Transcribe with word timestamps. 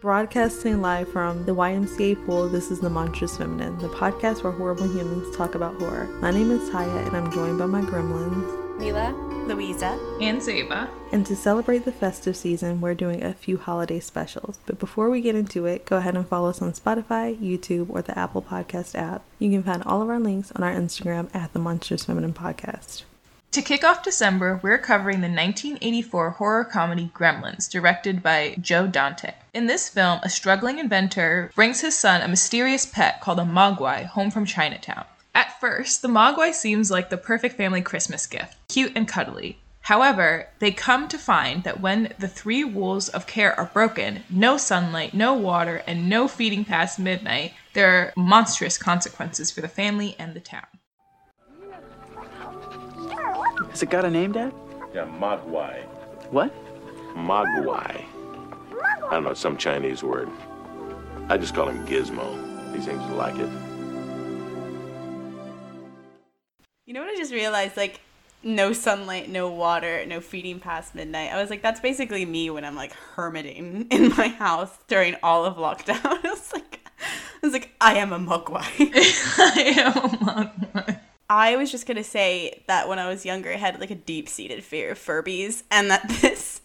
Broadcasting 0.00 0.80
live 0.80 1.12
from 1.12 1.44
the 1.44 1.54
YMCA 1.54 2.24
pool, 2.24 2.48
this 2.48 2.70
is 2.70 2.80
The 2.80 2.88
Monstrous 2.88 3.36
Feminine, 3.36 3.76
the 3.80 3.88
podcast 3.88 4.42
where 4.42 4.50
horrible 4.50 4.88
humans 4.88 5.36
talk 5.36 5.54
about 5.54 5.74
horror. 5.74 6.06
My 6.22 6.30
name 6.30 6.50
is 6.50 6.70
Tyia, 6.70 7.06
and 7.06 7.14
I'm 7.14 7.30
joined 7.30 7.58
by 7.58 7.66
my 7.66 7.82
gremlins, 7.82 8.78
Mila, 8.78 9.12
Louisa, 9.46 10.00
and 10.22 10.40
Zeba. 10.40 10.88
And 11.12 11.26
to 11.26 11.36
celebrate 11.36 11.84
the 11.84 11.92
festive 11.92 12.34
season, 12.34 12.80
we're 12.80 12.94
doing 12.94 13.22
a 13.22 13.34
few 13.34 13.58
holiday 13.58 14.00
specials. 14.00 14.58
But 14.64 14.78
before 14.78 15.10
we 15.10 15.20
get 15.20 15.34
into 15.34 15.66
it, 15.66 15.84
go 15.84 15.98
ahead 15.98 16.16
and 16.16 16.26
follow 16.26 16.48
us 16.48 16.62
on 16.62 16.72
Spotify, 16.72 17.38
YouTube, 17.38 17.90
or 17.90 18.00
the 18.00 18.18
Apple 18.18 18.40
Podcast 18.40 18.94
app. 18.94 19.22
You 19.38 19.50
can 19.50 19.62
find 19.62 19.82
all 19.82 20.00
of 20.00 20.08
our 20.08 20.18
links 20.18 20.50
on 20.52 20.62
our 20.62 20.72
Instagram 20.72 21.28
at 21.34 21.52
The 21.52 21.58
Monstrous 21.58 22.06
Feminine 22.06 22.32
Podcast. 22.32 23.02
To 23.52 23.60
kick 23.60 23.84
off 23.84 24.02
December, 24.02 24.60
we're 24.62 24.78
covering 24.78 25.20
the 25.20 25.28
1984 25.28 26.30
horror 26.30 26.64
comedy 26.64 27.10
Gremlins, 27.14 27.68
directed 27.70 28.22
by 28.22 28.56
Joe 28.62 28.86
Dante. 28.86 29.34
In 29.52 29.66
this 29.66 29.88
film, 29.88 30.20
a 30.22 30.30
struggling 30.30 30.78
inventor 30.78 31.50
brings 31.56 31.80
his 31.80 31.98
son 31.98 32.22
a 32.22 32.28
mysterious 32.28 32.86
pet 32.86 33.20
called 33.20 33.40
a 33.40 33.42
mogwai 33.42 34.06
home 34.06 34.30
from 34.30 34.46
Chinatown. 34.46 35.04
At 35.34 35.58
first, 35.60 36.02
the 36.02 36.08
mogwai 36.08 36.54
seems 36.54 36.88
like 36.88 37.10
the 37.10 37.16
perfect 37.16 37.56
family 37.56 37.82
Christmas 37.82 38.28
gift, 38.28 38.56
cute 38.68 38.92
and 38.94 39.08
cuddly. 39.08 39.58
However, 39.80 40.46
they 40.60 40.70
come 40.70 41.08
to 41.08 41.18
find 41.18 41.64
that 41.64 41.80
when 41.80 42.14
the 42.20 42.28
three 42.28 42.62
rules 42.62 43.08
of 43.08 43.26
care 43.26 43.58
are 43.58 43.70
broken 43.72 44.22
no 44.30 44.56
sunlight, 44.56 45.14
no 45.14 45.34
water, 45.34 45.82
and 45.84 46.08
no 46.08 46.28
feeding 46.28 46.64
past 46.64 47.00
midnight 47.00 47.52
there 47.72 47.90
are 47.90 48.12
monstrous 48.16 48.78
consequences 48.78 49.50
for 49.50 49.62
the 49.62 49.68
family 49.68 50.14
and 50.16 50.34
the 50.34 50.40
town. 50.40 50.66
Has 53.70 53.82
it 53.82 53.90
got 53.90 54.04
a 54.04 54.10
name, 54.10 54.30
Dad? 54.30 54.52
Yeah, 54.94 55.06
Mogwai. 55.06 55.82
What? 56.30 56.54
Mogwai. 57.16 58.04
I 59.10 59.14
don't 59.14 59.24
know, 59.24 59.34
some 59.34 59.56
Chinese 59.56 60.04
word. 60.04 60.30
I 61.28 61.36
just 61.36 61.52
call 61.52 61.68
him 61.68 61.84
Gizmo. 61.84 62.32
He 62.72 62.80
seems 62.80 63.04
to 63.06 63.14
like 63.16 63.34
it. 63.34 63.48
You 66.86 66.94
know 66.94 67.00
what 67.00 67.10
I 67.10 67.16
just 67.16 67.32
realized? 67.32 67.76
Like, 67.76 68.00
no 68.44 68.72
sunlight, 68.72 69.28
no 69.28 69.50
water, 69.50 70.06
no 70.06 70.20
feeding 70.20 70.60
past 70.60 70.94
midnight. 70.94 71.32
I 71.32 71.40
was 71.40 71.50
like, 71.50 71.60
that's 71.60 71.80
basically 71.80 72.24
me 72.24 72.50
when 72.50 72.64
I'm 72.64 72.76
like 72.76 72.92
hermiting 73.16 73.88
in 73.90 74.10
my 74.10 74.28
house 74.28 74.78
during 74.86 75.16
all 75.24 75.44
of 75.44 75.56
lockdown. 75.56 76.00
I 76.04 76.20
was 76.22 76.52
like, 76.52 76.80
I 77.00 77.46
was 77.46 77.52
like, 77.52 77.72
I 77.80 77.94
am 77.94 78.12
a 78.12 78.18
mogwai. 78.20 78.62
I 79.38 79.74
am 79.76 79.92
a 79.92 80.08
mogwai. 80.08 81.00
I 81.28 81.56
was 81.56 81.70
just 81.70 81.86
gonna 81.86 82.04
say 82.04 82.62
that 82.66 82.88
when 82.88 83.00
I 83.00 83.08
was 83.08 83.24
younger, 83.24 83.52
I 83.52 83.56
had 83.56 83.78
like 83.80 83.90
a 83.90 83.96
deep 83.96 84.28
seated 84.28 84.64
fear 84.64 84.90
of 84.92 84.98
Furbies, 84.98 85.62
and 85.70 85.90
that 85.90 86.08
this 86.20 86.60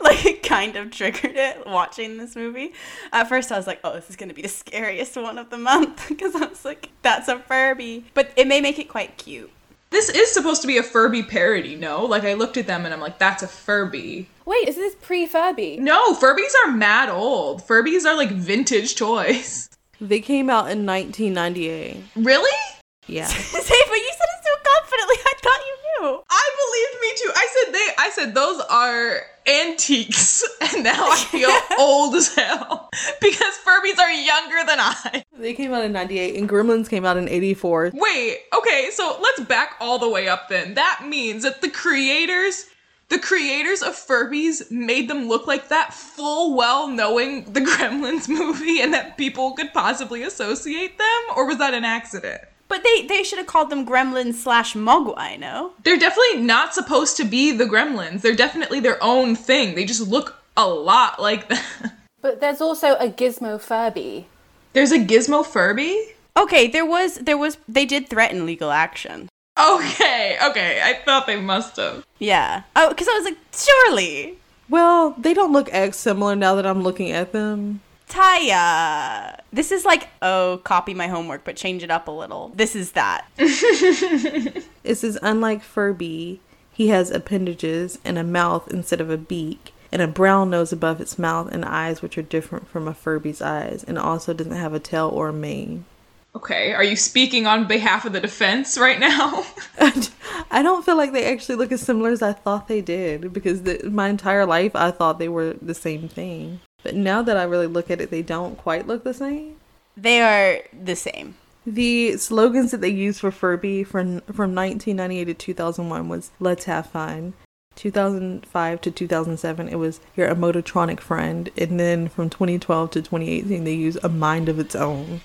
like 0.00 0.39
kind 0.50 0.74
of 0.74 0.90
triggered 0.90 1.36
it 1.36 1.64
watching 1.64 2.16
this 2.16 2.34
movie. 2.34 2.72
At 3.12 3.28
first, 3.28 3.52
I 3.52 3.56
was 3.56 3.68
like, 3.68 3.78
oh, 3.84 3.94
this 3.94 4.10
is 4.10 4.16
gonna 4.16 4.34
be 4.34 4.42
the 4.42 4.48
scariest 4.48 5.16
one 5.16 5.38
of 5.38 5.48
the 5.48 5.56
month 5.56 6.04
because 6.08 6.34
I 6.34 6.46
was 6.46 6.64
like, 6.64 6.90
that's 7.02 7.28
a 7.28 7.38
Furby, 7.38 8.06
but 8.14 8.32
it 8.34 8.48
may 8.48 8.60
make 8.60 8.80
it 8.80 8.88
quite 8.88 9.16
cute. 9.16 9.50
This 9.90 10.08
is 10.08 10.32
supposed 10.32 10.60
to 10.62 10.68
be 10.68 10.76
a 10.76 10.82
Furby 10.82 11.22
parody, 11.22 11.76
no? 11.76 12.04
Like 12.04 12.24
I 12.24 12.34
looked 12.34 12.56
at 12.56 12.66
them 12.66 12.84
and 12.84 12.92
I'm 12.92 13.00
like, 13.00 13.18
that's 13.18 13.44
a 13.44 13.48
Furby. 13.48 14.28
Wait, 14.44 14.68
is 14.68 14.74
this 14.74 14.96
pre-Furby? 15.00 15.78
No, 15.78 16.14
Furbies 16.14 16.52
are 16.64 16.72
mad 16.72 17.08
old. 17.08 17.62
Furbies 17.62 18.04
are 18.04 18.16
like 18.16 18.30
vintage 18.30 18.96
toys. 18.96 19.68
They 20.02 20.20
came 20.20 20.48
out 20.48 20.70
in 20.72 20.86
1998. 20.86 22.02
Really? 22.16 22.58
Yeah. 23.06 23.26
Say, 23.26 23.80
but 23.84 24.00
you 24.00 24.10
said 24.16 24.30
it 24.32 24.42
so 24.48 24.54
confidently. 24.64 25.16
I 25.20 25.34
thought 25.42 25.60
you 25.60 25.76
knew. 25.84 26.24
I 26.30 26.44
believed 26.56 27.02
me 27.02 27.10
too. 27.20 27.32
I 27.36 27.46
said 27.70 27.74
they. 27.74 27.94
I 27.98 28.10
said 28.10 28.34
those 28.34 28.60
are 28.70 29.22
antiques, 29.46 30.46
and 30.60 30.84
now 30.84 31.10
I 31.10 31.16
feel 31.16 31.50
old 31.78 32.14
as 32.14 32.34
hell 32.34 32.88
because 33.20 33.58
Furbies 33.66 33.98
are 33.98 34.10
younger 34.10 34.66
than 34.66 34.80
I. 34.80 35.24
They 35.36 35.54
came 35.54 35.72
out 35.72 35.84
in 35.84 35.92
98 35.92 36.36
and 36.36 36.48
Gremlins 36.48 36.88
came 36.88 37.04
out 37.04 37.16
in 37.16 37.28
84. 37.28 37.92
Wait, 37.94 38.38
okay, 38.56 38.90
so 38.92 39.18
let's 39.20 39.40
back 39.40 39.76
all 39.80 39.98
the 39.98 40.08
way 40.08 40.28
up 40.28 40.48
then. 40.48 40.74
That 40.74 41.04
means 41.06 41.42
that 41.44 41.62
the 41.62 41.70
creators 41.70 42.66
the 43.08 43.18
creators 43.18 43.82
of 43.82 43.94
Furbies 43.94 44.70
made 44.70 45.10
them 45.10 45.26
look 45.26 45.48
like 45.48 45.68
that 45.68 45.92
full 45.92 46.54
well 46.54 46.86
knowing 46.86 47.52
the 47.52 47.60
Gremlins 47.60 48.28
movie 48.28 48.80
and 48.80 48.94
that 48.94 49.18
people 49.18 49.50
could 49.52 49.72
possibly 49.72 50.22
associate 50.22 50.96
them 50.96 51.22
or 51.34 51.44
was 51.46 51.58
that 51.58 51.74
an 51.74 51.84
accident? 51.84 52.40
But 52.70 52.84
they 52.84 53.02
they 53.02 53.24
should 53.24 53.38
have 53.38 53.48
called 53.48 53.68
them 53.68 53.84
Gremlins 53.84 54.34
slash 54.34 54.74
Mogwai, 54.74 55.38
no? 55.38 55.72
They're 55.82 55.98
definitely 55.98 56.40
not 56.40 56.72
supposed 56.72 57.16
to 57.16 57.24
be 57.24 57.50
the 57.50 57.64
Gremlins. 57.64 58.22
They're 58.22 58.36
definitely 58.36 58.78
their 58.78 59.02
own 59.02 59.34
thing. 59.34 59.74
They 59.74 59.84
just 59.84 60.06
look 60.06 60.40
a 60.56 60.66
lot 60.66 61.20
like 61.20 61.48
that. 61.48 61.92
But 62.22 62.40
there's 62.40 62.60
also 62.60 62.96
a 62.96 63.08
Gizmo 63.08 63.58
Furby. 63.58 64.26
There's 64.74 64.92
a 64.92 64.98
Gizmo 64.98 65.42
Furby? 65.42 66.12
Okay, 66.36 66.68
there 66.68 66.84
was 66.84 67.14
there 67.16 67.38
was 67.38 67.56
they 67.66 67.86
did 67.86 68.08
threaten 68.08 68.44
legal 68.44 68.70
action. 68.70 69.28
Okay, 69.58 70.36
okay. 70.44 70.82
I 70.84 71.00
thought 71.04 71.26
they 71.26 71.40
must 71.40 71.76
have. 71.76 72.04
Yeah. 72.18 72.62
Oh, 72.76 72.90
because 72.90 73.08
I 73.08 73.12
was 73.12 73.24
like, 73.24 73.38
surely. 73.52 74.38
Well, 74.68 75.12
they 75.18 75.34
don't 75.34 75.52
look 75.52 75.68
X 75.72 75.96
similar 75.96 76.36
now 76.36 76.54
that 76.54 76.66
I'm 76.66 76.82
looking 76.82 77.10
at 77.10 77.32
them. 77.32 77.80
Tyia. 78.10 79.40
This 79.52 79.72
is 79.72 79.84
like, 79.84 80.08
oh, 80.20 80.60
copy 80.64 80.94
my 80.94 81.06
homework, 81.06 81.44
but 81.44 81.56
change 81.56 81.82
it 81.82 81.90
up 81.90 82.08
a 82.08 82.10
little. 82.10 82.50
This 82.54 82.76
is 82.76 82.92
that. 82.92 83.26
this 83.36 85.04
is 85.04 85.18
unlike 85.22 85.62
Furby, 85.62 86.40
he 86.72 86.88
has 86.88 87.10
appendages 87.10 87.98
and 88.04 88.18
a 88.18 88.24
mouth 88.24 88.68
instead 88.72 89.00
of 89.00 89.10
a 89.10 89.16
beak, 89.16 89.72
and 89.92 90.02
a 90.02 90.08
brown 90.08 90.50
nose 90.50 90.72
above 90.72 91.00
its 91.00 91.18
mouth 91.18 91.50
and 91.52 91.64
eyes, 91.64 92.02
which 92.02 92.18
are 92.18 92.22
different 92.22 92.68
from 92.68 92.88
a 92.88 92.94
Furby's 92.94 93.40
eyes, 93.40 93.84
and 93.84 93.98
also 93.98 94.32
doesn't 94.32 94.52
have 94.52 94.74
a 94.74 94.80
tail 94.80 95.08
or 95.08 95.28
a 95.28 95.32
mane. 95.32 95.84
Okay, 96.34 96.72
are 96.72 96.84
you 96.84 96.94
speaking 96.94 97.46
on 97.46 97.66
behalf 97.66 98.04
of 98.04 98.12
the 98.12 98.20
defense 98.20 98.78
right 98.78 99.00
now? 99.00 99.44
I 100.50 100.62
don't 100.62 100.84
feel 100.84 100.96
like 100.96 101.12
they 101.12 101.32
actually 101.32 101.56
look 101.56 101.72
as 101.72 101.80
similar 101.80 102.10
as 102.10 102.22
I 102.22 102.32
thought 102.32 102.68
they 102.68 102.80
did 102.80 103.32
because 103.32 103.62
the, 103.62 103.88
my 103.90 104.08
entire 104.08 104.46
life 104.46 104.76
I 104.76 104.92
thought 104.92 105.18
they 105.18 105.28
were 105.28 105.54
the 105.54 105.74
same 105.74 106.08
thing. 106.08 106.60
But 106.82 106.94
now 106.94 107.22
that 107.22 107.36
I 107.36 107.44
really 107.44 107.66
look 107.66 107.90
at 107.90 108.00
it, 108.00 108.10
they 108.10 108.22
don't 108.22 108.56
quite 108.56 108.86
look 108.86 109.04
the 109.04 109.14
same. 109.14 109.56
They 109.96 110.20
are 110.22 110.60
the 110.72 110.96
same. 110.96 111.34
The 111.66 112.16
slogans 112.16 112.70
that 112.70 112.80
they 112.80 112.88
used 112.88 113.20
for 113.20 113.30
Furby 113.30 113.84
from 113.84 114.20
from 114.22 114.54
1998 114.54 115.24
to 115.26 115.34
2001 115.34 116.08
was 116.08 116.30
"Let's 116.40 116.64
have 116.64 116.86
fun." 116.86 117.34
2005 117.76 118.80
to 118.80 118.90
2007 118.90 119.68
it 119.68 119.76
was 119.76 120.00
your 120.16 120.34
emotronic 120.34 121.00
friend, 121.00 121.50
and 121.56 121.78
then 121.78 122.08
from 122.08 122.28
2012 122.28 122.90
to 122.92 123.02
2018 123.02 123.64
they 123.64 123.74
used 123.74 123.98
"A 124.02 124.08
Mind 124.08 124.48
of 124.48 124.58
Its 124.58 124.74
Own." 124.74 125.20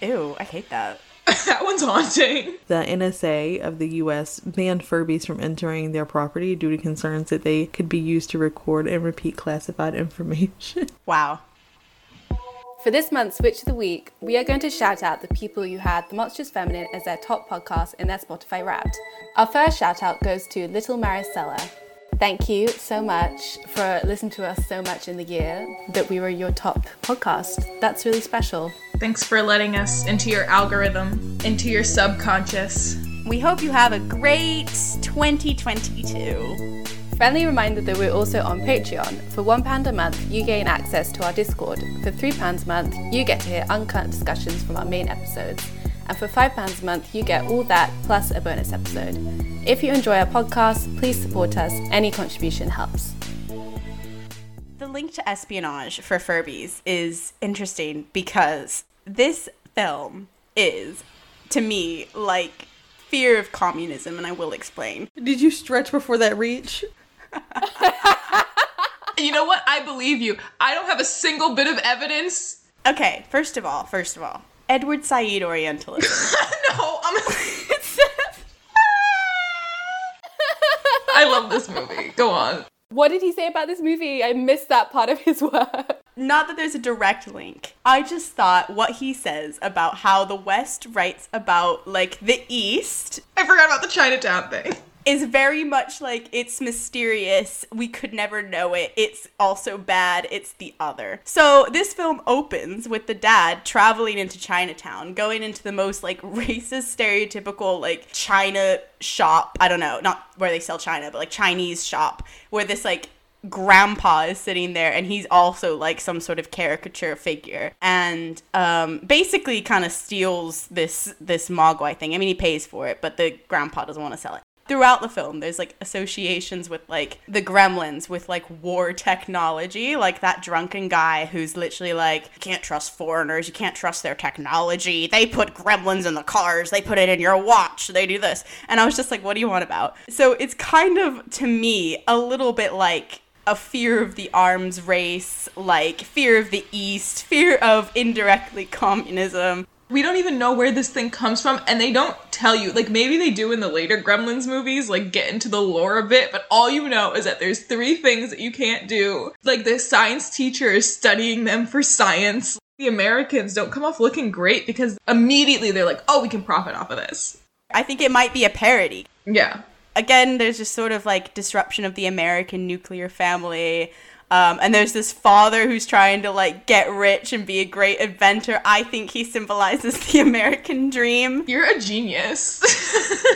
Ew, 0.00 0.36
I 0.40 0.44
hate 0.44 0.70
that. 0.70 1.00
that 1.46 1.60
one's 1.62 1.82
haunting. 1.82 2.54
The 2.66 2.84
NSA 2.86 3.60
of 3.60 3.78
the 3.78 3.88
US 3.96 4.40
banned 4.40 4.82
Furbies 4.82 5.26
from 5.26 5.40
entering 5.40 5.92
their 5.92 6.04
property 6.04 6.54
due 6.54 6.70
to 6.70 6.78
concerns 6.78 7.30
that 7.30 7.42
they 7.42 7.66
could 7.66 7.88
be 7.88 7.98
used 7.98 8.30
to 8.30 8.38
record 8.38 8.86
and 8.86 9.02
repeat 9.02 9.36
classified 9.36 9.94
information. 9.94 10.88
Wow. 11.06 11.40
For 12.82 12.90
this 12.90 13.10
month's 13.10 13.40
Witch 13.40 13.60
of 13.60 13.66
the 13.66 13.74
Week, 13.74 14.12
we 14.20 14.36
are 14.36 14.44
going 14.44 14.60
to 14.60 14.68
shout 14.68 15.02
out 15.02 15.22
the 15.22 15.28
people 15.28 15.62
who 15.62 15.78
had 15.78 16.08
The 16.08 16.16
Monstrous 16.16 16.50
Feminine 16.50 16.86
as 16.92 17.04
their 17.04 17.16
top 17.16 17.48
podcast 17.48 17.94
in 17.94 18.08
their 18.08 18.18
Spotify 18.18 18.64
Wrapped. 18.64 18.96
Our 19.36 19.46
first 19.46 19.78
shout 19.78 20.02
out 20.02 20.20
goes 20.20 20.46
to 20.48 20.68
Little 20.68 20.98
Maricela. 20.98 21.58
Thank 22.18 22.48
you 22.48 22.68
so 22.68 23.02
much 23.02 23.58
for 23.68 24.00
listening 24.04 24.32
to 24.32 24.46
us 24.46 24.66
so 24.66 24.82
much 24.82 25.08
in 25.08 25.16
the 25.16 25.24
year 25.24 25.66
that 25.90 26.08
we 26.08 26.20
were 26.20 26.28
your 26.28 26.52
top 26.52 26.86
podcast. 27.02 27.80
That's 27.80 28.04
really 28.04 28.20
special. 28.20 28.70
Thanks 28.98 29.24
for 29.24 29.42
letting 29.42 29.74
us 29.76 30.06
into 30.06 30.30
your 30.30 30.44
algorithm, 30.44 31.38
into 31.44 31.68
your 31.68 31.82
subconscious. 31.82 32.96
We 33.26 33.40
hope 33.40 33.60
you 33.60 33.72
have 33.72 33.92
a 33.92 33.98
great 33.98 34.68
2022. 35.02 36.84
Friendly 37.16 37.44
reminder 37.44 37.80
that 37.80 37.98
we're 37.98 38.12
also 38.12 38.40
on 38.42 38.60
Patreon. 38.60 39.20
For 39.32 39.42
£1 39.42 39.86
a 39.86 39.92
month, 39.92 40.30
you 40.30 40.44
gain 40.44 40.68
access 40.68 41.10
to 41.12 41.24
our 41.26 41.32
Discord. 41.32 41.80
For 42.04 42.12
£3 42.12 42.64
a 42.64 42.68
month, 42.68 42.94
you 43.12 43.24
get 43.24 43.40
to 43.40 43.48
hear 43.48 43.66
uncut 43.68 44.10
discussions 44.12 44.62
from 44.62 44.76
our 44.76 44.84
main 44.84 45.08
episodes. 45.08 45.68
And 46.08 46.16
for 46.16 46.28
£5 46.28 46.82
a 46.82 46.84
month, 46.84 47.12
you 47.14 47.24
get 47.24 47.46
all 47.46 47.64
that 47.64 47.90
plus 48.04 48.30
a 48.30 48.40
bonus 48.40 48.72
episode. 48.72 49.18
If 49.66 49.82
you 49.82 49.92
enjoy 49.92 50.18
our 50.18 50.26
podcast, 50.26 50.96
please 50.98 51.20
support 51.20 51.56
us. 51.56 51.72
Any 51.90 52.12
contribution 52.12 52.68
helps. 52.68 53.12
The 54.94 55.00
link 55.00 55.14
to 55.14 55.28
espionage 55.28 56.00
for 56.02 56.18
Furbies 56.18 56.80
is 56.86 57.32
interesting 57.40 58.06
because 58.12 58.84
this 59.04 59.48
film 59.74 60.28
is, 60.54 61.02
to 61.48 61.60
me, 61.60 62.06
like 62.14 62.68
fear 63.08 63.40
of 63.40 63.50
communism, 63.50 64.18
and 64.18 64.24
I 64.24 64.30
will 64.30 64.52
explain. 64.52 65.08
Did 65.20 65.40
you 65.40 65.50
stretch 65.50 65.90
before 65.90 66.16
that 66.18 66.38
reach? 66.38 66.84
you 69.18 69.32
know 69.32 69.44
what? 69.44 69.64
I 69.66 69.80
believe 69.84 70.20
you. 70.20 70.36
I 70.60 70.74
don't 70.74 70.86
have 70.86 71.00
a 71.00 71.04
single 71.04 71.56
bit 71.56 71.66
of 71.66 71.76
evidence. 71.78 72.62
Okay, 72.86 73.26
first 73.30 73.56
of 73.56 73.66
all, 73.66 73.82
first 73.82 74.16
of 74.16 74.22
all, 74.22 74.42
Edward 74.68 75.04
Said 75.04 75.42
Orientalism. 75.42 76.08
no, 76.78 77.00
I'm. 77.02 77.20
I 81.16 81.24
love 81.24 81.50
this 81.50 81.68
movie. 81.68 82.12
Go 82.14 82.30
on. 82.30 82.64
What 82.94 83.08
did 83.08 83.22
he 83.22 83.32
say 83.32 83.48
about 83.48 83.66
this 83.66 83.80
movie? 83.80 84.22
I 84.22 84.34
missed 84.34 84.68
that 84.68 84.92
part 84.92 85.08
of 85.08 85.18
his 85.18 85.42
work. 85.52 86.00
not 86.14 86.46
that 86.46 86.56
there's 86.56 86.76
a 86.76 86.78
direct 86.78 87.26
link. 87.26 87.74
I 87.84 88.02
just 88.02 88.30
thought 88.34 88.70
what 88.70 88.92
he 88.92 89.12
says 89.12 89.58
about 89.60 89.96
how 89.96 90.24
the 90.24 90.36
West 90.36 90.86
writes 90.92 91.28
about 91.32 91.88
like 91.88 92.20
the 92.20 92.44
East 92.48 93.18
I 93.36 93.44
forgot 93.44 93.66
about 93.66 93.82
the 93.82 93.88
Chinatown 93.88 94.48
thing. 94.48 94.74
is 95.04 95.24
very 95.24 95.64
much 95.64 96.00
like 96.00 96.28
it's 96.32 96.60
mysterious. 96.60 97.64
We 97.72 97.88
could 97.88 98.12
never 98.12 98.42
know 98.42 98.74
it. 98.74 98.92
It's 98.96 99.28
also 99.38 99.78
bad. 99.78 100.26
It's 100.30 100.52
the 100.52 100.74
other. 100.80 101.20
So 101.24 101.66
this 101.72 101.92
film 101.92 102.20
opens 102.26 102.88
with 102.88 103.06
the 103.06 103.14
dad 103.14 103.64
traveling 103.64 104.18
into 104.18 104.38
Chinatown, 104.38 105.14
going 105.14 105.42
into 105.42 105.62
the 105.62 105.72
most 105.72 106.02
like 106.02 106.20
racist, 106.22 106.96
stereotypical 106.96 107.80
like 107.80 108.08
China 108.12 108.78
shop. 109.00 109.56
I 109.60 109.68
don't 109.68 109.80
know, 109.80 110.00
not 110.02 110.26
where 110.36 110.50
they 110.50 110.60
sell 110.60 110.78
China, 110.78 111.10
but 111.10 111.18
like 111.18 111.30
Chinese 111.30 111.84
shop 111.84 112.26
where 112.50 112.64
this 112.64 112.84
like 112.84 113.08
grandpa 113.48 114.22
is 114.22 114.38
sitting 114.38 114.72
there 114.72 114.92
and 114.92 115.06
he's 115.06 115.26
also 115.30 115.76
like 115.76 116.00
some 116.00 116.20
sort 116.20 116.38
of 116.38 116.50
caricature 116.50 117.14
figure 117.14 117.72
and 117.82 118.42
um, 118.54 118.98
basically 119.00 119.60
kind 119.60 119.84
of 119.84 119.92
steals 119.92 120.66
this 120.68 121.14
this 121.20 121.50
mogwai 121.50 121.96
thing 121.96 122.14
i 122.14 122.18
mean 122.18 122.28
he 122.28 122.34
pays 122.34 122.66
for 122.66 122.88
it 122.88 123.00
but 123.02 123.16
the 123.16 123.38
grandpa 123.48 123.84
doesn't 123.84 124.02
want 124.02 124.14
to 124.14 124.18
sell 124.18 124.34
it 124.34 124.42
throughout 124.66 125.02
the 125.02 125.08
film 125.08 125.40
there's 125.40 125.58
like 125.58 125.74
associations 125.80 126.70
with 126.70 126.80
like 126.88 127.18
the 127.28 127.42
gremlins 127.42 128.08
with 128.08 128.28
like 128.28 128.44
war 128.62 128.92
technology 128.92 129.96
like 129.96 130.20
that 130.20 130.42
drunken 130.42 130.88
guy 130.88 131.26
who's 131.26 131.56
literally 131.56 131.92
like 131.92 132.24
you 132.34 132.40
can't 132.40 132.62
trust 132.62 132.96
foreigners 132.96 133.46
you 133.46 133.52
can't 133.52 133.76
trust 133.76 134.02
their 134.02 134.14
technology. 134.14 135.06
They 135.06 135.26
put 135.26 135.54
gremlins 135.54 136.06
in 136.06 136.14
the 136.14 136.22
cars 136.22 136.70
they 136.70 136.80
put 136.80 136.98
it 136.98 137.08
in 137.08 137.20
your 137.20 137.36
watch 137.36 137.88
they 137.88 138.06
do 138.06 138.18
this. 138.18 138.44
And 138.68 138.80
i 138.80 138.84
was 138.84 138.96
just 138.96 139.10
like 139.10 139.22
what 139.22 139.34
do 139.34 139.40
you 139.40 139.48
want 139.48 139.64
about? 139.64 139.96
So 140.08 140.32
it's 140.32 140.54
kind 140.54 140.98
of 140.98 141.28
to 141.30 141.46
me 141.46 142.02
a 142.06 142.16
little 142.16 142.52
bit 142.52 142.72
like 142.72 143.20
a 143.46 143.54
fear 143.54 144.02
of 144.02 144.14
the 144.14 144.30
arms 144.32 144.80
race, 144.80 145.48
like 145.56 146.00
fear 146.00 146.38
of 146.38 146.50
the 146.50 146.64
East, 146.72 147.24
fear 147.24 147.56
of 147.56 147.90
indirectly 147.94 148.64
communism. 148.64 149.66
We 149.90 150.00
don't 150.00 150.16
even 150.16 150.38
know 150.38 150.54
where 150.54 150.72
this 150.72 150.88
thing 150.88 151.10
comes 151.10 151.42
from, 151.42 151.60
and 151.66 151.78
they 151.78 151.92
don't 151.92 152.16
tell 152.34 152.54
you. 152.54 152.72
Like, 152.72 152.90
maybe 152.90 153.16
they 153.16 153.30
do 153.30 153.52
in 153.52 153.60
the 153.60 153.68
later 153.68 154.00
Gremlins 154.00 154.46
movies, 154.46 154.90
like, 154.90 155.12
get 155.12 155.32
into 155.32 155.48
the 155.48 155.60
lore 155.60 155.98
a 155.98 156.06
bit, 156.06 156.32
but 156.32 156.46
all 156.50 156.68
you 156.68 156.88
know 156.88 157.14
is 157.14 157.24
that 157.24 157.40
there's 157.40 157.60
three 157.60 157.94
things 157.96 158.30
that 158.30 158.40
you 158.40 158.52
can't 158.52 158.88
do. 158.88 159.32
Like, 159.44 159.64
the 159.64 159.78
science 159.78 160.30
teacher 160.30 160.70
is 160.70 160.92
studying 160.94 161.44
them 161.44 161.66
for 161.66 161.82
science. 161.82 162.58
The 162.78 162.88
Americans 162.88 163.54
don't 163.54 163.70
come 163.70 163.84
off 163.84 164.00
looking 164.00 164.30
great 164.30 164.66
because 164.66 164.98
immediately 165.06 165.70
they're 165.70 165.84
like, 165.84 166.02
oh, 166.08 166.20
we 166.22 166.28
can 166.28 166.42
profit 166.42 166.74
off 166.74 166.90
of 166.90 166.96
this. 166.96 167.40
I 167.72 167.82
think 167.82 168.00
it 168.00 168.10
might 168.10 168.34
be 168.34 168.44
a 168.44 168.50
parody. 168.50 169.06
Yeah. 169.26 169.62
Again, 169.96 170.38
there's 170.38 170.58
just 170.58 170.74
sort 170.74 170.92
of 170.92 171.06
like 171.06 171.34
disruption 171.34 171.84
of 171.84 171.94
the 171.94 172.06
American 172.06 172.66
nuclear 172.66 173.08
family. 173.08 173.92
Um, 174.34 174.58
and 174.60 174.74
there's 174.74 174.92
this 174.92 175.12
father 175.12 175.68
who's 175.68 175.86
trying 175.86 176.22
to 176.22 176.32
like 176.32 176.66
get 176.66 176.90
rich 176.90 177.32
and 177.32 177.46
be 177.46 177.60
a 177.60 177.64
great 177.64 177.98
inventor. 178.00 178.60
I 178.64 178.82
think 178.82 179.12
he 179.12 179.22
symbolizes 179.22 180.12
the 180.12 180.18
American 180.18 180.90
dream. 180.90 181.44
You're 181.46 181.76
a 181.76 181.78
genius. 181.78 182.60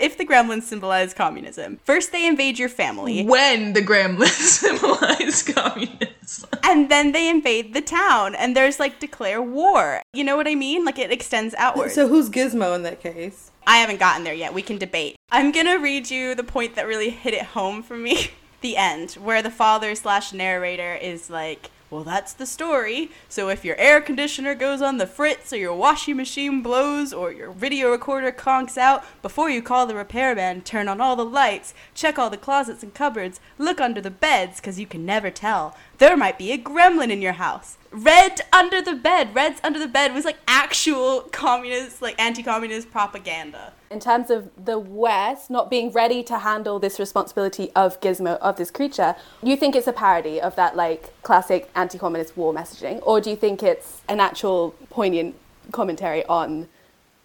If 0.00 0.16
the 0.16 0.24
gremlins 0.24 0.62
symbolize 0.62 1.12
communism, 1.12 1.78
first 1.84 2.10
they 2.10 2.26
invade 2.26 2.58
your 2.58 2.70
family, 2.70 3.22
when 3.26 3.74
the 3.74 3.82
gremlins 3.82 4.28
symbolize 4.30 5.42
communism. 5.42 6.48
and 6.64 6.90
then 6.90 7.12
they 7.12 7.28
invade 7.28 7.74
the 7.74 7.82
town, 7.82 8.34
and 8.34 8.56
there's 8.56 8.80
like 8.80 8.98
declare 8.98 9.42
war. 9.42 10.00
You 10.14 10.24
know 10.24 10.38
what 10.38 10.48
I 10.48 10.54
mean? 10.54 10.86
Like 10.86 10.98
it 10.98 11.12
extends 11.12 11.54
outwards. 11.56 11.92
So 11.92 12.08
who's 12.08 12.30
Gizmo 12.30 12.74
in 12.74 12.82
that 12.84 13.02
case? 13.02 13.50
I 13.66 13.76
haven't 13.76 14.00
gotten 14.00 14.24
there 14.24 14.32
yet. 14.32 14.54
We 14.54 14.62
can 14.62 14.78
debate. 14.78 15.16
I'm 15.30 15.52
gonna 15.52 15.78
read 15.78 16.10
you 16.10 16.34
the 16.34 16.44
point 16.44 16.76
that 16.76 16.86
really 16.86 17.10
hit 17.10 17.34
it 17.34 17.44
home 17.44 17.82
for 17.82 17.98
me. 17.98 18.30
the 18.60 18.76
end, 18.76 19.12
where 19.12 19.42
the 19.42 19.50
father 19.50 19.94
slash 19.94 20.32
narrator 20.32 20.94
is 20.94 21.30
like, 21.30 21.70
well, 21.90 22.04
that's 22.04 22.32
the 22.32 22.46
story. 22.46 23.10
So 23.28 23.48
if 23.48 23.64
your 23.64 23.76
air 23.76 24.00
conditioner 24.00 24.54
goes 24.54 24.80
on 24.80 24.98
the 24.98 25.08
fritz, 25.08 25.52
or 25.52 25.56
your 25.56 25.74
washing 25.74 26.16
machine 26.16 26.62
blows, 26.62 27.12
or 27.12 27.32
your 27.32 27.50
video 27.50 27.90
recorder 27.90 28.30
conks 28.30 28.78
out, 28.78 29.04
before 29.22 29.50
you 29.50 29.60
call 29.60 29.86
the 29.86 29.96
repairman, 29.96 30.60
turn 30.60 30.86
on 30.86 31.00
all 31.00 31.16
the 31.16 31.24
lights, 31.24 31.74
check 31.92 32.16
all 32.16 32.30
the 32.30 32.36
closets 32.36 32.84
and 32.84 32.94
cupboards, 32.94 33.40
look 33.58 33.80
under 33.80 34.00
the 34.00 34.10
beds, 34.10 34.60
because 34.60 34.78
you 34.78 34.86
can 34.86 35.04
never 35.04 35.30
tell. 35.30 35.76
There 36.00 36.16
might 36.16 36.38
be 36.38 36.50
a 36.50 36.56
gremlin 36.56 37.10
in 37.10 37.20
your 37.20 37.34
house. 37.34 37.76
Red 37.90 38.40
under 38.54 38.80
the 38.80 38.94
bed. 38.94 39.34
Red's 39.34 39.60
under 39.62 39.78
the 39.78 39.86
bed 39.86 40.14
was 40.14 40.24
like 40.24 40.38
actual 40.48 41.20
communist, 41.30 42.00
like 42.00 42.18
anti 42.18 42.42
communist 42.42 42.90
propaganda. 42.90 43.74
In 43.90 44.00
terms 44.00 44.30
of 44.30 44.48
the 44.56 44.78
West 44.78 45.50
not 45.50 45.68
being 45.68 45.92
ready 45.92 46.22
to 46.22 46.38
handle 46.38 46.78
this 46.78 46.98
responsibility 46.98 47.70
of 47.76 48.00
Gizmo, 48.00 48.38
of 48.38 48.56
this 48.56 48.70
creature, 48.70 49.14
you 49.42 49.56
think 49.56 49.76
it's 49.76 49.86
a 49.86 49.92
parody 49.92 50.40
of 50.40 50.56
that 50.56 50.74
like 50.74 51.12
classic 51.22 51.70
anti 51.76 51.98
communist 51.98 52.34
war 52.34 52.54
messaging? 52.54 53.00
Or 53.02 53.20
do 53.20 53.28
you 53.28 53.36
think 53.36 53.62
it's 53.62 54.00
an 54.08 54.20
actual 54.20 54.74
poignant 54.88 55.34
commentary 55.70 56.24
on 56.24 56.68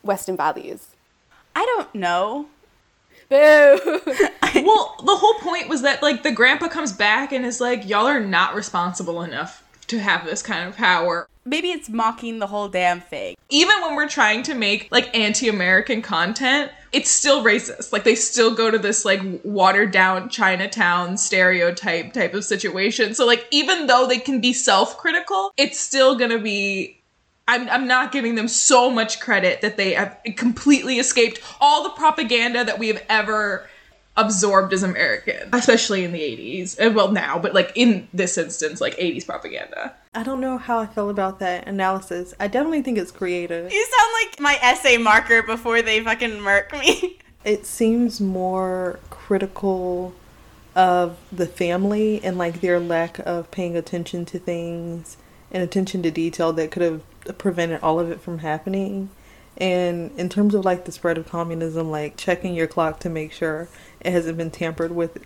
Western 0.03 0.35
values? 0.35 0.87
I 1.55 1.65
don't 1.65 1.95
know. 1.95 2.47
Boo! 3.29 3.35
well, 4.55 4.95
the 5.03 5.15
whole 5.15 5.35
point 5.35 5.69
was 5.69 5.81
that 5.81 6.01
like 6.01 6.23
the 6.23 6.31
grandpa 6.31 6.67
comes 6.67 6.93
back 6.93 7.31
and 7.31 7.45
is 7.45 7.59
like, 7.59 7.87
y'all 7.87 8.07
are 8.07 8.19
not 8.19 8.55
responsible 8.55 9.21
enough 9.21 9.63
to 9.87 9.99
have 9.99 10.25
this 10.25 10.41
kind 10.41 10.67
of 10.67 10.75
power. 10.75 11.27
Maybe 11.47 11.69
it's 11.69 11.89
mocking 11.89 12.39
the 12.39 12.47
whole 12.47 12.67
damn 12.67 13.01
thing. 13.01 13.35
Even 13.49 13.79
when 13.81 13.95
we're 13.95 14.09
trying 14.09 14.41
to 14.43 14.55
make 14.55 14.87
like 14.91 15.15
anti-American 15.15 16.01
content, 16.01 16.71
it's 16.91 17.11
still 17.11 17.43
racist. 17.43 17.93
Like 17.93 18.03
they 18.03 18.15
still 18.15 18.55
go 18.55 18.71
to 18.71 18.79
this 18.79 19.05
like 19.05 19.21
watered 19.43 19.91
down 19.91 20.29
Chinatown 20.29 21.17
stereotype 21.17 22.13
type 22.13 22.33
of 22.33 22.43
situation. 22.45 23.13
So 23.13 23.27
like 23.27 23.45
even 23.51 23.85
though 23.85 24.07
they 24.07 24.17
can 24.17 24.41
be 24.41 24.53
self-critical, 24.53 25.51
it's 25.55 25.79
still 25.79 26.15
going 26.15 26.31
to 26.31 26.39
be 26.39 26.99
I'm, 27.47 27.69
I'm 27.69 27.87
not 27.87 28.11
giving 28.11 28.35
them 28.35 28.47
so 28.47 28.89
much 28.89 29.19
credit 29.19 29.61
that 29.61 29.77
they 29.77 29.93
have 29.93 30.17
completely 30.35 30.97
escaped 30.97 31.39
all 31.61 31.83
the 31.83 31.91
propaganda 31.91 32.63
that 32.63 32.79
we 32.79 32.87
have 32.87 33.03
ever 33.07 33.67
absorbed 34.17 34.73
as 34.73 34.81
American, 34.81 35.49
especially 35.53 36.03
in 36.03 36.11
the 36.11 36.19
80s. 36.19 36.77
And 36.79 36.91
uh, 36.91 36.93
well, 36.95 37.11
now, 37.11 37.37
but 37.37 37.53
like 37.53 37.71
in 37.75 38.07
this 38.13 38.37
instance, 38.37 38.81
like 38.81 38.97
80s 38.97 39.25
propaganda. 39.25 39.93
I 40.13 40.23
don't 40.23 40.39
know 40.39 40.57
how 40.57 40.79
I 40.79 40.85
feel 40.85 41.09
about 41.09 41.39
that 41.39 41.67
analysis. 41.67 42.33
I 42.39 42.47
definitely 42.47 42.81
think 42.81 42.97
it's 42.97 43.11
creative. 43.11 43.71
You 43.71 43.87
sound 43.97 44.13
like 44.23 44.39
my 44.39 44.59
essay 44.61 44.97
marker 44.97 45.43
before 45.43 45.81
they 45.81 46.03
fucking 46.03 46.41
murk 46.41 46.71
me. 46.73 47.19
It 47.43 47.67
seems 47.67 48.19
more 48.19 48.99
critical 49.11 50.15
of 50.75 51.15
the 51.31 51.45
family 51.45 52.19
and 52.23 52.39
like 52.39 52.59
their 52.59 52.79
lack 52.79 53.19
of 53.19 53.51
paying 53.51 53.77
attention 53.77 54.25
to 54.25 54.39
things 54.39 55.17
and 55.55 55.63
attention 55.63 56.03
to 56.03 56.11
detail 56.11 56.51
that 56.51 56.69
could 56.69 56.81
have 56.81 57.37
prevented 57.37 57.79
all 57.81 57.97
of 57.97 58.11
it 58.11 58.19
from 58.19 58.39
happening. 58.39 59.09
And 59.55 60.11
in 60.19 60.27
terms 60.27 60.53
of 60.53 60.65
like 60.65 60.83
the 60.83 60.91
spread 60.91 61.17
of 61.17 61.29
communism, 61.29 61.89
like 61.89 62.17
checking 62.17 62.53
your 62.53 62.67
clock 62.67 62.99
to 62.99 63.09
make 63.09 63.31
sure 63.31 63.69
it 64.01 64.11
hasn't 64.11 64.37
been 64.37 64.51
tampered 64.51 64.93
with 64.93 65.17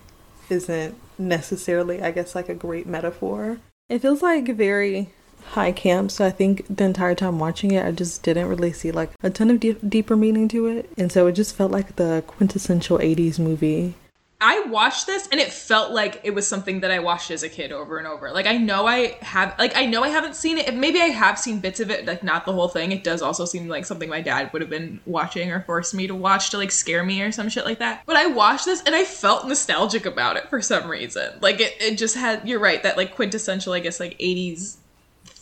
isn't 0.48 0.94
necessarily, 1.18 2.00
I 2.00 2.12
guess, 2.12 2.36
like 2.36 2.48
a 2.48 2.54
great 2.54 2.86
metaphor. 2.86 3.58
It 3.88 4.02
feels 4.02 4.22
like 4.22 4.46
very 4.54 5.10
high 5.46 5.72
camp, 5.72 6.12
so 6.12 6.24
I 6.24 6.30
think 6.30 6.64
the 6.68 6.84
entire 6.84 7.16
time 7.16 7.40
watching 7.40 7.72
it, 7.72 7.84
I 7.84 7.90
just 7.90 8.22
didn't 8.22 8.46
really 8.46 8.72
see 8.72 8.92
like 8.92 9.10
a 9.24 9.30
ton 9.30 9.50
of 9.50 9.58
deep 9.58 9.80
deeper 9.88 10.14
meaning 10.14 10.46
to 10.48 10.66
it. 10.66 10.88
And 10.96 11.10
so 11.10 11.26
it 11.26 11.32
just 11.32 11.56
felt 11.56 11.72
like 11.72 11.96
the 11.96 12.22
quintessential 12.28 12.98
80s 12.98 13.40
movie. 13.40 13.96
I 14.42 14.60
watched 14.60 15.06
this 15.06 15.28
and 15.30 15.38
it 15.38 15.52
felt 15.52 15.92
like 15.92 16.20
it 16.24 16.34
was 16.34 16.46
something 16.46 16.80
that 16.80 16.90
I 16.90 16.98
watched 17.00 17.30
as 17.30 17.42
a 17.42 17.48
kid 17.48 17.72
over 17.72 17.98
and 17.98 18.06
over. 18.06 18.32
Like 18.32 18.46
I 18.46 18.56
know 18.56 18.86
I 18.86 19.18
have 19.20 19.54
like 19.58 19.76
I 19.76 19.84
know 19.84 20.02
I 20.02 20.08
haven't 20.08 20.34
seen 20.34 20.56
it. 20.56 20.74
Maybe 20.74 20.98
I 20.98 21.06
have 21.06 21.38
seen 21.38 21.60
bits 21.60 21.78
of 21.78 21.90
it, 21.90 22.06
like 22.06 22.22
not 22.22 22.46
the 22.46 22.52
whole 22.52 22.68
thing. 22.68 22.90
It 22.90 23.04
does 23.04 23.20
also 23.20 23.44
seem 23.44 23.68
like 23.68 23.84
something 23.84 24.08
my 24.08 24.22
dad 24.22 24.50
would 24.52 24.62
have 24.62 24.70
been 24.70 25.00
watching 25.04 25.50
or 25.50 25.60
forced 25.62 25.92
me 25.92 26.06
to 26.06 26.14
watch 26.14 26.50
to 26.50 26.58
like 26.58 26.70
scare 26.72 27.04
me 27.04 27.20
or 27.20 27.32
some 27.32 27.50
shit 27.50 27.66
like 27.66 27.80
that. 27.80 28.02
But 28.06 28.16
I 28.16 28.28
watched 28.28 28.64
this 28.64 28.82
and 28.82 28.94
I 28.94 29.04
felt 29.04 29.46
nostalgic 29.46 30.06
about 30.06 30.36
it 30.36 30.48
for 30.48 30.62
some 30.62 30.88
reason. 30.88 31.34
Like 31.42 31.60
it, 31.60 31.74
it 31.78 31.98
just 31.98 32.16
had 32.16 32.48
you're 32.48 32.60
right, 32.60 32.82
that 32.82 32.96
like 32.96 33.14
quintessential, 33.14 33.74
I 33.74 33.80
guess, 33.80 34.00
like 34.00 34.18
80s 34.18 34.78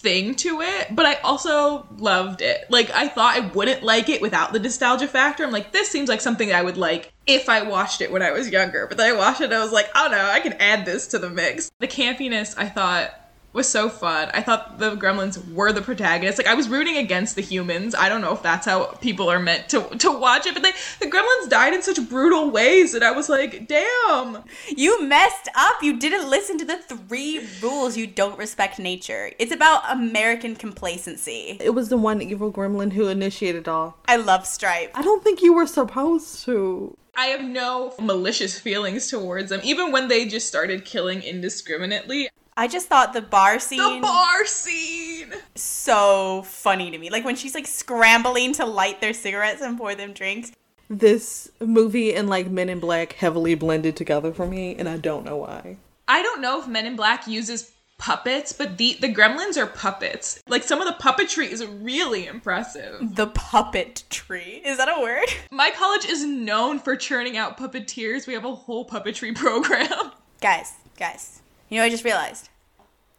thing 0.00 0.34
to 0.36 0.60
it, 0.60 0.94
but 0.94 1.06
I 1.06 1.14
also 1.16 1.86
loved 1.98 2.40
it. 2.40 2.70
Like 2.70 2.90
I 2.90 3.08
thought 3.08 3.36
I 3.36 3.40
wouldn't 3.40 3.82
like 3.82 4.08
it 4.08 4.22
without 4.22 4.52
the 4.52 4.58
nostalgia 4.58 5.08
factor. 5.08 5.44
I'm 5.44 5.50
like, 5.50 5.72
this 5.72 5.88
seems 5.88 6.08
like 6.08 6.20
something 6.20 6.52
I 6.52 6.62
would 6.62 6.76
like 6.76 7.12
if 7.26 7.48
I 7.48 7.62
watched 7.62 8.00
it 8.00 8.10
when 8.10 8.22
I 8.22 8.30
was 8.30 8.48
younger. 8.48 8.86
But 8.86 8.96
then 8.96 9.14
I 9.14 9.16
watched 9.16 9.40
it 9.40 9.44
and 9.44 9.54
I 9.54 9.62
was 9.62 9.72
like, 9.72 9.90
oh 9.94 10.08
no, 10.10 10.18
I 10.18 10.40
can 10.40 10.54
add 10.54 10.84
this 10.84 11.08
to 11.08 11.18
the 11.18 11.30
mix. 11.30 11.70
The 11.80 11.88
campiness 11.88 12.54
I 12.56 12.68
thought 12.68 13.27
was 13.52 13.68
so 13.68 13.88
fun. 13.88 14.30
I 14.34 14.42
thought 14.42 14.78
the 14.78 14.96
gremlins 14.96 15.52
were 15.52 15.72
the 15.72 15.82
protagonists. 15.82 16.38
Like 16.38 16.46
I 16.46 16.54
was 16.54 16.68
rooting 16.68 16.96
against 16.96 17.34
the 17.34 17.42
humans. 17.42 17.94
I 17.94 18.08
don't 18.08 18.20
know 18.20 18.32
if 18.32 18.42
that's 18.42 18.66
how 18.66 18.86
people 19.00 19.28
are 19.30 19.38
meant 19.38 19.68
to 19.70 19.82
to 19.98 20.12
watch 20.12 20.46
it, 20.46 20.54
but 20.54 20.62
they 20.62 20.72
the 21.00 21.10
gremlins 21.10 21.48
died 21.48 21.74
in 21.74 21.82
such 21.82 22.08
brutal 22.08 22.50
ways 22.50 22.92
that 22.92 23.02
I 23.02 23.10
was 23.10 23.28
like, 23.28 23.66
damn. 23.66 24.44
You 24.68 25.02
messed 25.02 25.48
up. 25.54 25.82
You 25.82 25.98
didn't 25.98 26.28
listen 26.28 26.58
to 26.58 26.64
the 26.64 26.76
three 26.78 27.46
rules. 27.62 27.96
You 27.96 28.06
don't 28.06 28.38
respect 28.38 28.78
nature. 28.78 29.32
It's 29.38 29.52
about 29.52 29.90
American 29.90 30.54
complacency. 30.54 31.56
It 31.60 31.70
was 31.70 31.88
the 31.88 31.96
one 31.96 32.22
evil 32.22 32.52
gremlin 32.52 32.92
who 32.92 33.08
initiated 33.08 33.68
all. 33.68 33.98
I 34.06 34.16
love 34.16 34.46
Stripe. 34.46 34.90
I 34.94 35.02
don't 35.02 35.24
think 35.24 35.42
you 35.42 35.54
were 35.54 35.66
supposed 35.66 36.44
to. 36.44 36.96
I 37.16 37.26
have 37.26 37.42
no 37.42 37.94
malicious 38.00 38.60
feelings 38.60 39.08
towards 39.10 39.50
them. 39.50 39.60
Even 39.64 39.90
when 39.90 40.06
they 40.06 40.26
just 40.26 40.46
started 40.46 40.84
killing 40.84 41.20
indiscriminately, 41.22 42.28
I 42.58 42.66
just 42.66 42.88
thought 42.88 43.12
the 43.12 43.22
bar 43.22 43.60
scene 43.60 43.78
The 43.78 44.00
bar 44.00 44.44
scene. 44.44 45.32
so 45.54 46.42
funny 46.42 46.90
to 46.90 46.98
me. 46.98 47.08
Like 47.08 47.24
when 47.24 47.36
she's 47.36 47.54
like 47.54 47.68
scrambling 47.68 48.52
to 48.54 48.66
light 48.66 49.00
their 49.00 49.12
cigarettes 49.14 49.62
and 49.62 49.78
pour 49.78 49.94
them 49.94 50.12
drinks. 50.12 50.50
This 50.90 51.50
movie 51.60 52.14
and 52.14 52.28
like 52.28 52.50
Men 52.50 52.68
in 52.68 52.80
Black 52.80 53.12
heavily 53.12 53.54
blended 53.54 53.94
together 53.94 54.32
for 54.32 54.46
me, 54.46 54.74
and 54.74 54.88
I 54.88 54.96
don't 54.96 55.24
know 55.24 55.36
why. 55.36 55.76
I 56.08 56.20
don't 56.22 56.40
know 56.40 56.60
if 56.60 56.66
Men 56.66 56.84
in 56.86 56.96
Black 56.96 57.28
uses 57.28 57.70
puppets, 57.98 58.52
but 58.52 58.76
the 58.78 58.96
the 59.00 59.12
gremlins 59.14 59.56
are 59.56 59.66
puppets. 59.66 60.42
Like 60.48 60.64
some 60.64 60.80
of 60.80 60.88
the 60.88 60.94
puppetry 61.00 61.48
is 61.48 61.64
really 61.64 62.26
impressive. 62.26 63.14
The 63.14 63.28
puppet 63.28 64.02
tree. 64.10 64.62
Is 64.64 64.78
that 64.78 64.88
a 64.88 65.00
word? 65.00 65.28
My 65.52 65.70
college 65.70 66.06
is 66.06 66.24
known 66.24 66.80
for 66.80 66.96
churning 66.96 67.36
out 67.36 67.56
puppeteers. 67.56 68.26
We 68.26 68.34
have 68.34 68.44
a 68.44 68.54
whole 68.54 68.84
puppetry 68.88 69.32
program. 69.44 70.10
Guys, 70.40 70.72
guys. 70.98 71.40
You 71.68 71.76
know 71.76 71.82
what 71.82 71.86
I 71.86 71.90
just 71.90 72.04
realized? 72.04 72.48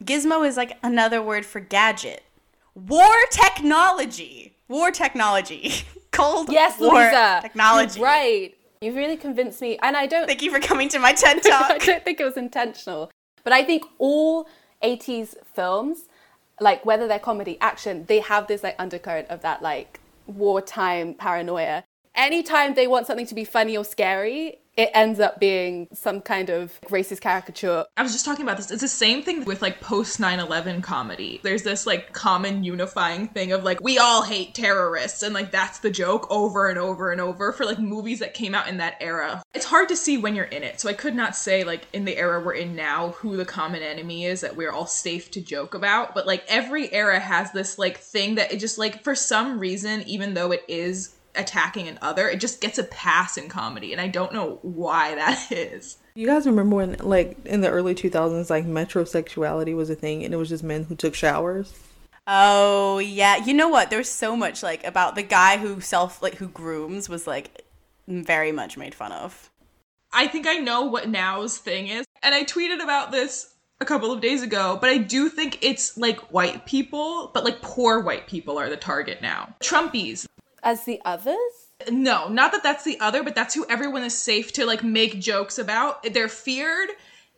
Gizmo 0.03 0.47
is 0.47 0.57
like 0.57 0.77
another 0.81 1.21
word 1.21 1.45
for 1.45 1.59
gadget. 1.59 2.23
War 2.75 3.13
technology. 3.31 4.55
War 4.67 4.91
technology. 4.91 5.73
Cold 6.11 6.51
Yes, 6.51 6.79
war 6.79 6.93
Louisa. 6.93 7.39
technology. 7.41 8.01
Right. 8.01 8.55
You've 8.81 8.95
really 8.95 9.17
convinced 9.17 9.61
me. 9.61 9.77
And 9.81 9.95
I 9.97 10.05
don't 10.07 10.25
Thank 10.27 10.41
you 10.41 10.51
for 10.51 10.59
coming 10.59 10.89
to 10.89 10.99
my 10.99 11.13
TED 11.13 11.43
Talk. 11.43 11.71
I 11.71 11.77
don't 11.77 12.03
think 12.03 12.19
it 12.19 12.23
was 12.23 12.37
intentional. 12.37 13.11
But 13.43 13.53
I 13.53 13.63
think 13.63 13.83
all 13.99 14.47
80s 14.83 15.35
films, 15.53 16.05
like 16.59 16.85
whether 16.85 17.07
they're 17.07 17.19
comedy, 17.19 17.57
action, 17.61 18.05
they 18.07 18.19
have 18.19 18.47
this 18.47 18.63
like 18.63 18.75
undercurrent 18.79 19.27
of 19.29 19.41
that 19.41 19.61
like 19.61 19.99
wartime 20.27 21.13
paranoia. 21.13 21.83
Anytime 22.15 22.73
they 22.73 22.87
want 22.87 23.05
something 23.07 23.27
to 23.27 23.35
be 23.35 23.43
funny 23.45 23.77
or 23.77 23.85
scary, 23.85 24.59
it 24.79 24.91
ends 24.93 25.19
up 25.19 25.41
being 25.41 25.89
some 25.91 26.21
kind 26.21 26.49
of 26.49 26.79
racist 26.85 27.19
caricature. 27.19 27.85
I 27.97 28.01
was 28.01 28.13
just 28.13 28.23
talking 28.23 28.43
about 28.43 28.55
this. 28.55 28.71
It's 28.71 28.81
the 28.81 28.87
same 28.87 29.23
thing 29.23 29.43
with 29.43 29.61
like 29.61 29.81
post 29.81 30.21
9 30.21 30.39
11 30.39 30.81
comedy. 30.81 31.41
There's 31.43 31.63
this 31.63 31.85
like 31.85 32.13
common 32.13 32.63
unifying 32.63 33.27
thing 33.27 33.51
of 33.51 33.65
like, 33.65 33.81
we 33.81 33.97
all 33.97 34.21
hate 34.21 34.55
terrorists. 34.55 35.21
And 35.21 35.33
like, 35.33 35.51
that's 35.51 35.79
the 35.79 35.89
joke 35.89 36.27
over 36.31 36.69
and 36.69 36.79
over 36.79 37.11
and 37.11 37.19
over 37.19 37.51
for 37.51 37.65
like 37.65 37.77
movies 37.77 38.19
that 38.19 38.33
came 38.33 38.55
out 38.55 38.69
in 38.69 38.77
that 38.77 38.95
era. 39.01 39.43
It's 39.53 39.65
hard 39.65 39.89
to 39.89 39.97
see 39.97 40.17
when 40.17 40.33
you're 40.33 40.45
in 40.45 40.63
it. 40.63 40.79
So 40.79 40.87
I 40.87 40.93
could 40.93 41.13
not 41.13 41.35
say 41.35 41.65
like 41.65 41.81
in 41.91 42.05
the 42.05 42.15
era 42.15 42.41
we're 42.41 42.53
in 42.53 42.73
now 42.73 43.09
who 43.09 43.35
the 43.35 43.43
common 43.43 43.83
enemy 43.83 44.23
is 44.23 44.39
that 44.39 44.55
we're 44.55 44.71
all 44.71 44.87
safe 44.87 45.29
to 45.31 45.41
joke 45.41 45.73
about. 45.73 46.15
But 46.15 46.25
like, 46.25 46.45
every 46.47 46.89
era 46.93 47.19
has 47.19 47.51
this 47.51 47.77
like 47.77 47.97
thing 47.97 48.35
that 48.35 48.53
it 48.53 48.61
just 48.61 48.77
like, 48.77 49.03
for 49.03 49.13
some 49.13 49.59
reason, 49.59 50.03
even 50.07 50.35
though 50.35 50.53
it 50.53 50.63
is 50.69 51.15
attacking 51.35 51.87
an 51.87 51.99
other, 52.01 52.27
it 52.27 52.39
just 52.39 52.61
gets 52.61 52.77
a 52.77 52.83
pass 52.83 53.37
in 53.37 53.49
comedy. 53.49 53.91
And 53.91 54.01
I 54.01 54.07
don't 54.07 54.33
know 54.33 54.59
why 54.61 55.15
that 55.15 55.51
is. 55.51 55.97
You 56.15 56.27
guys 56.27 56.45
remember 56.45 56.75
when, 56.75 56.95
like, 56.99 57.37
in 57.45 57.61
the 57.61 57.69
early 57.69 57.95
2000s, 57.95 58.49
like, 58.49 58.65
metrosexuality 58.65 59.75
was 59.75 59.89
a 59.89 59.95
thing 59.95 60.23
and 60.23 60.33
it 60.33 60.37
was 60.37 60.49
just 60.49 60.63
men 60.63 60.83
who 60.85 60.95
took 60.95 61.15
showers? 61.15 61.73
Oh 62.31 62.99
yeah, 62.99 63.37
you 63.37 63.55
know 63.55 63.69
what? 63.69 63.89
There's 63.89 64.07
so 64.07 64.35
much 64.35 64.61
like 64.61 64.83
about 64.83 65.15
the 65.15 65.23
guy 65.23 65.57
who 65.57 65.81
self 65.81 66.21
like 66.21 66.35
who 66.35 66.47
grooms 66.47 67.09
was 67.09 67.25
like 67.25 67.65
very 68.07 68.51
much 68.51 68.77
made 68.77 68.93
fun 68.93 69.11
of. 69.11 69.49
I 70.13 70.27
think 70.27 70.45
I 70.45 70.55
know 70.55 70.83
what 70.83 71.09
now's 71.09 71.57
thing 71.57 71.87
is. 71.87 72.05
And 72.21 72.35
I 72.35 72.43
tweeted 72.43 72.83
about 72.83 73.11
this 73.11 73.55
a 73.79 73.85
couple 73.85 74.11
of 74.11 74.21
days 74.21 74.43
ago, 74.43 74.77
but 74.79 74.91
I 74.91 74.99
do 74.99 75.27
think 75.29 75.57
it's 75.61 75.97
like 75.97 76.19
white 76.31 76.67
people, 76.67 77.31
but 77.33 77.43
like 77.43 77.61
poor 77.63 78.01
white 78.01 78.27
people 78.27 78.59
are 78.59 78.69
the 78.69 78.77
target 78.77 79.23
now. 79.23 79.55
Trumpies. 79.61 80.27
As 80.63 80.83
the 80.83 81.01
others? 81.05 81.37
No, 81.89 82.27
not 82.27 82.51
that 82.51 82.63
that's 82.63 82.83
the 82.83 82.99
other, 82.99 83.23
but 83.23 83.35
that's 83.35 83.53
who 83.55 83.65
everyone 83.69 84.03
is 84.03 84.17
safe 84.17 84.51
to 84.53 84.65
like 84.65 84.83
make 84.83 85.19
jokes 85.19 85.57
about. 85.57 86.03
They're 86.03 86.27
feared 86.27 86.89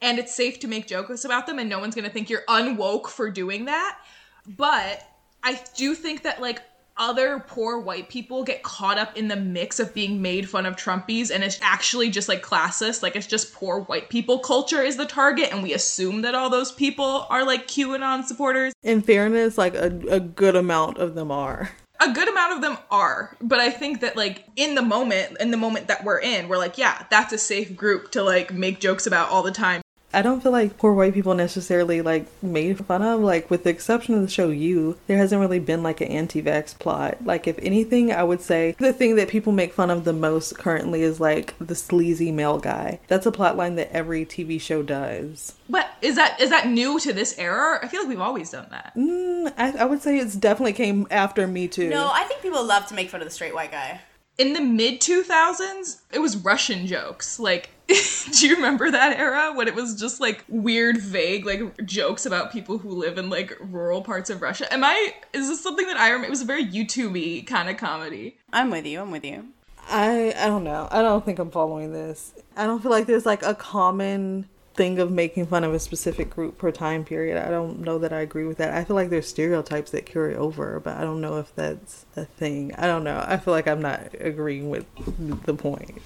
and 0.01 0.17
it's 0.17 0.35
safe 0.35 0.59
to 0.61 0.67
make 0.67 0.87
jokes 0.87 1.25
about 1.25 1.45
them 1.45 1.59
and 1.59 1.69
no 1.69 1.79
one's 1.79 1.95
going 1.95 2.07
to 2.07 2.11
think 2.11 2.29
you're 2.29 2.43
unwoke 2.49 3.07
for 3.07 3.29
doing 3.29 3.65
that. 3.65 3.99
But 4.47 5.07
I 5.43 5.61
do 5.75 5.93
think 5.93 6.23
that 6.23 6.41
like 6.41 6.61
other 6.97 7.43
poor 7.47 7.79
white 7.79 8.09
people 8.09 8.43
get 8.43 8.63
caught 8.63 8.97
up 8.97 9.17
in 9.17 9.27
the 9.27 9.35
mix 9.35 9.79
of 9.79 9.93
being 9.93 10.21
made 10.21 10.47
fun 10.49 10.65
of 10.65 10.75
Trumpies 10.75 11.31
and 11.33 11.43
it's 11.43 11.59
actually 11.61 12.09
just 12.09 12.27
like 12.27 12.43
classist. 12.43 13.01
Like 13.01 13.15
it's 13.15 13.27
just 13.27 13.53
poor 13.53 13.81
white 13.81 14.09
people 14.09 14.39
culture 14.39 14.81
is 14.81 14.97
the 14.97 15.05
target 15.05 15.49
and 15.51 15.63
we 15.63 15.73
assume 15.73 16.21
that 16.23 16.35
all 16.35 16.49
those 16.49 16.71
people 16.71 17.27
are 17.29 17.45
like 17.45 17.67
QAnon 17.67 18.23
supporters. 18.23 18.73
In 18.83 19.01
fairness, 19.01 19.57
like, 19.57 19.75
a, 19.75 19.91
a 20.09 20.19
good 20.19 20.55
amount 20.55 20.97
of 20.97 21.15
them 21.15 21.31
are. 21.31 21.71
A 22.01 22.11
good 22.11 22.27
amount 22.27 22.53
of 22.53 22.61
them 22.61 22.77
are 22.89 23.37
but 23.41 23.59
i 23.59 23.69
think 23.69 24.01
that 24.01 24.15
like 24.15 24.45
in 24.55 24.75
the 24.75 24.81
moment 24.81 25.37
in 25.39 25.51
the 25.51 25.57
moment 25.57 25.87
that 25.87 26.03
we're 26.03 26.19
in 26.19 26.47
we're 26.47 26.57
like 26.57 26.77
yeah 26.77 27.05
that's 27.09 27.31
a 27.31 27.37
safe 27.37 27.75
group 27.75 28.11
to 28.11 28.23
like 28.23 28.51
make 28.53 28.79
jokes 28.79 29.05
about 29.05 29.29
all 29.29 29.43
the 29.43 29.51
time 29.51 29.81
I 30.13 30.21
don't 30.21 30.41
feel 30.41 30.51
like 30.51 30.77
poor 30.77 30.93
white 30.93 31.13
people 31.13 31.33
necessarily 31.33 32.01
like 32.01 32.25
made 32.43 32.85
fun 32.85 33.01
of. 33.01 33.21
Like 33.21 33.49
with 33.49 33.63
the 33.63 33.69
exception 33.69 34.15
of 34.15 34.21
the 34.21 34.27
show 34.27 34.49
You, 34.49 34.97
there 35.07 35.17
hasn't 35.17 35.39
really 35.39 35.59
been 35.59 35.83
like 35.83 36.01
an 36.01 36.09
anti-vax 36.09 36.77
plot. 36.77 37.17
Like 37.23 37.47
if 37.47 37.57
anything, 37.59 38.11
I 38.11 38.23
would 38.23 38.41
say 38.41 38.75
the 38.79 38.93
thing 38.93 39.15
that 39.15 39.29
people 39.29 39.53
make 39.53 39.73
fun 39.73 39.89
of 39.89 40.03
the 40.03 40.13
most 40.13 40.57
currently 40.57 41.01
is 41.03 41.19
like 41.19 41.53
the 41.59 41.75
sleazy 41.75 42.31
male 42.31 42.59
guy. 42.59 42.99
That's 43.07 43.25
a 43.25 43.31
plot 43.31 43.55
line 43.57 43.75
that 43.75 43.91
every 43.91 44.25
TV 44.25 44.59
show 44.59 44.83
does. 44.83 45.53
but 45.69 45.87
is 46.01 46.15
that 46.15 46.39
is 46.41 46.49
that 46.49 46.67
new 46.67 46.99
to 46.99 47.13
this 47.13 47.37
era 47.37 47.79
i 47.83 47.87
feel 47.87 48.01
like 48.01 48.09
we've 48.09 48.19
always 48.19 48.49
done 48.49 48.65
that 48.71 48.91
Mm, 48.97 49.53
I, 49.57 49.71
I 49.83 49.85
would 49.85 50.01
say 50.01 50.17
it's 50.17 50.35
definitely 50.35 50.73
came 50.73 51.05
after 51.11 51.45
Me 51.47 51.67
Too. 51.67 51.89
No, 51.89 52.09
I 52.11 52.23
think 52.23 52.41
people 52.41 52.63
love 52.65 52.87
to 52.87 52.95
make 52.95 53.09
fun 53.11 53.21
of 53.21 53.27
the 53.27 53.31
straight 53.31 53.53
white 53.53 53.71
guy. 53.71 54.01
in 54.39 54.53
the 54.53 54.61
mid 54.61 54.99
2000s 54.99 56.01
it 56.11 56.19
was 56.19 56.37
russian 56.37 56.87
jokes 56.87 57.39
like 57.39 57.69
do 58.39 58.47
you 58.47 58.55
remember 58.55 58.89
that 58.91 59.17
era 59.17 59.51
when 59.53 59.67
it 59.67 59.75
was 59.75 59.99
just 59.99 60.19
like 60.19 60.43
weird 60.47 60.97
vague 60.97 61.45
like 61.45 61.85
jokes 61.85 62.25
about 62.25 62.51
people 62.51 62.77
who 62.77 62.89
live 62.89 63.17
in 63.17 63.29
like 63.29 63.57
rural 63.59 64.01
parts 64.01 64.29
of 64.29 64.41
russia 64.41 64.71
am 64.73 64.83
i 64.83 65.13
is 65.33 65.47
this 65.47 65.61
something 65.61 65.87
that 65.87 65.97
i 65.97 66.07
remember 66.07 66.27
it 66.27 66.29
was 66.29 66.41
a 66.41 66.45
very 66.45 66.65
youtubey 66.65 67.45
kind 67.45 67.69
of 67.69 67.77
comedy 67.77 68.37
I'm 68.53 68.69
with 68.69 68.85
you. 68.85 69.01
I'm 69.01 69.11
with 69.11 69.23
you. 69.23 69.49
I 69.87 70.33
I 70.37 70.47
don't 70.47 70.63
know. 70.63 70.87
I 70.91 71.01
don't 71.01 71.23
think 71.25 71.39
I'm 71.39 71.51
following 71.51 71.93
this. 71.93 72.33
I 72.55 72.65
don't 72.65 72.81
feel 72.81 72.91
like 72.91 73.07
there's 73.07 73.25
like 73.25 73.43
a 73.43 73.55
common 73.55 74.47
thing 74.73 74.99
of 74.99 75.11
making 75.11 75.45
fun 75.47 75.63
of 75.63 75.73
a 75.73 75.79
specific 75.79 76.29
group 76.29 76.57
per 76.57 76.71
time 76.71 77.03
period. 77.03 77.37
I 77.37 77.49
don't 77.49 77.79
know 77.79 77.97
that 77.99 78.13
I 78.13 78.21
agree 78.21 78.45
with 78.45 78.57
that. 78.57 78.73
I 78.73 78.83
feel 78.83 78.95
like 78.95 79.09
there's 79.09 79.27
stereotypes 79.27 79.91
that 79.91 80.05
carry 80.05 80.35
over, 80.35 80.79
but 80.79 80.97
I 80.97 81.01
don't 81.01 81.21
know 81.21 81.37
if 81.37 81.53
that's 81.55 82.05
a 82.15 82.25
thing. 82.25 82.73
I 82.77 82.87
don't 82.87 83.03
know. 83.03 83.23
I 83.25 83.37
feel 83.37 83.53
like 83.53 83.67
I'm 83.67 83.81
not 83.81 84.15
agreeing 84.19 84.69
with 84.69 84.85
the 85.45 85.53
point. 85.53 86.01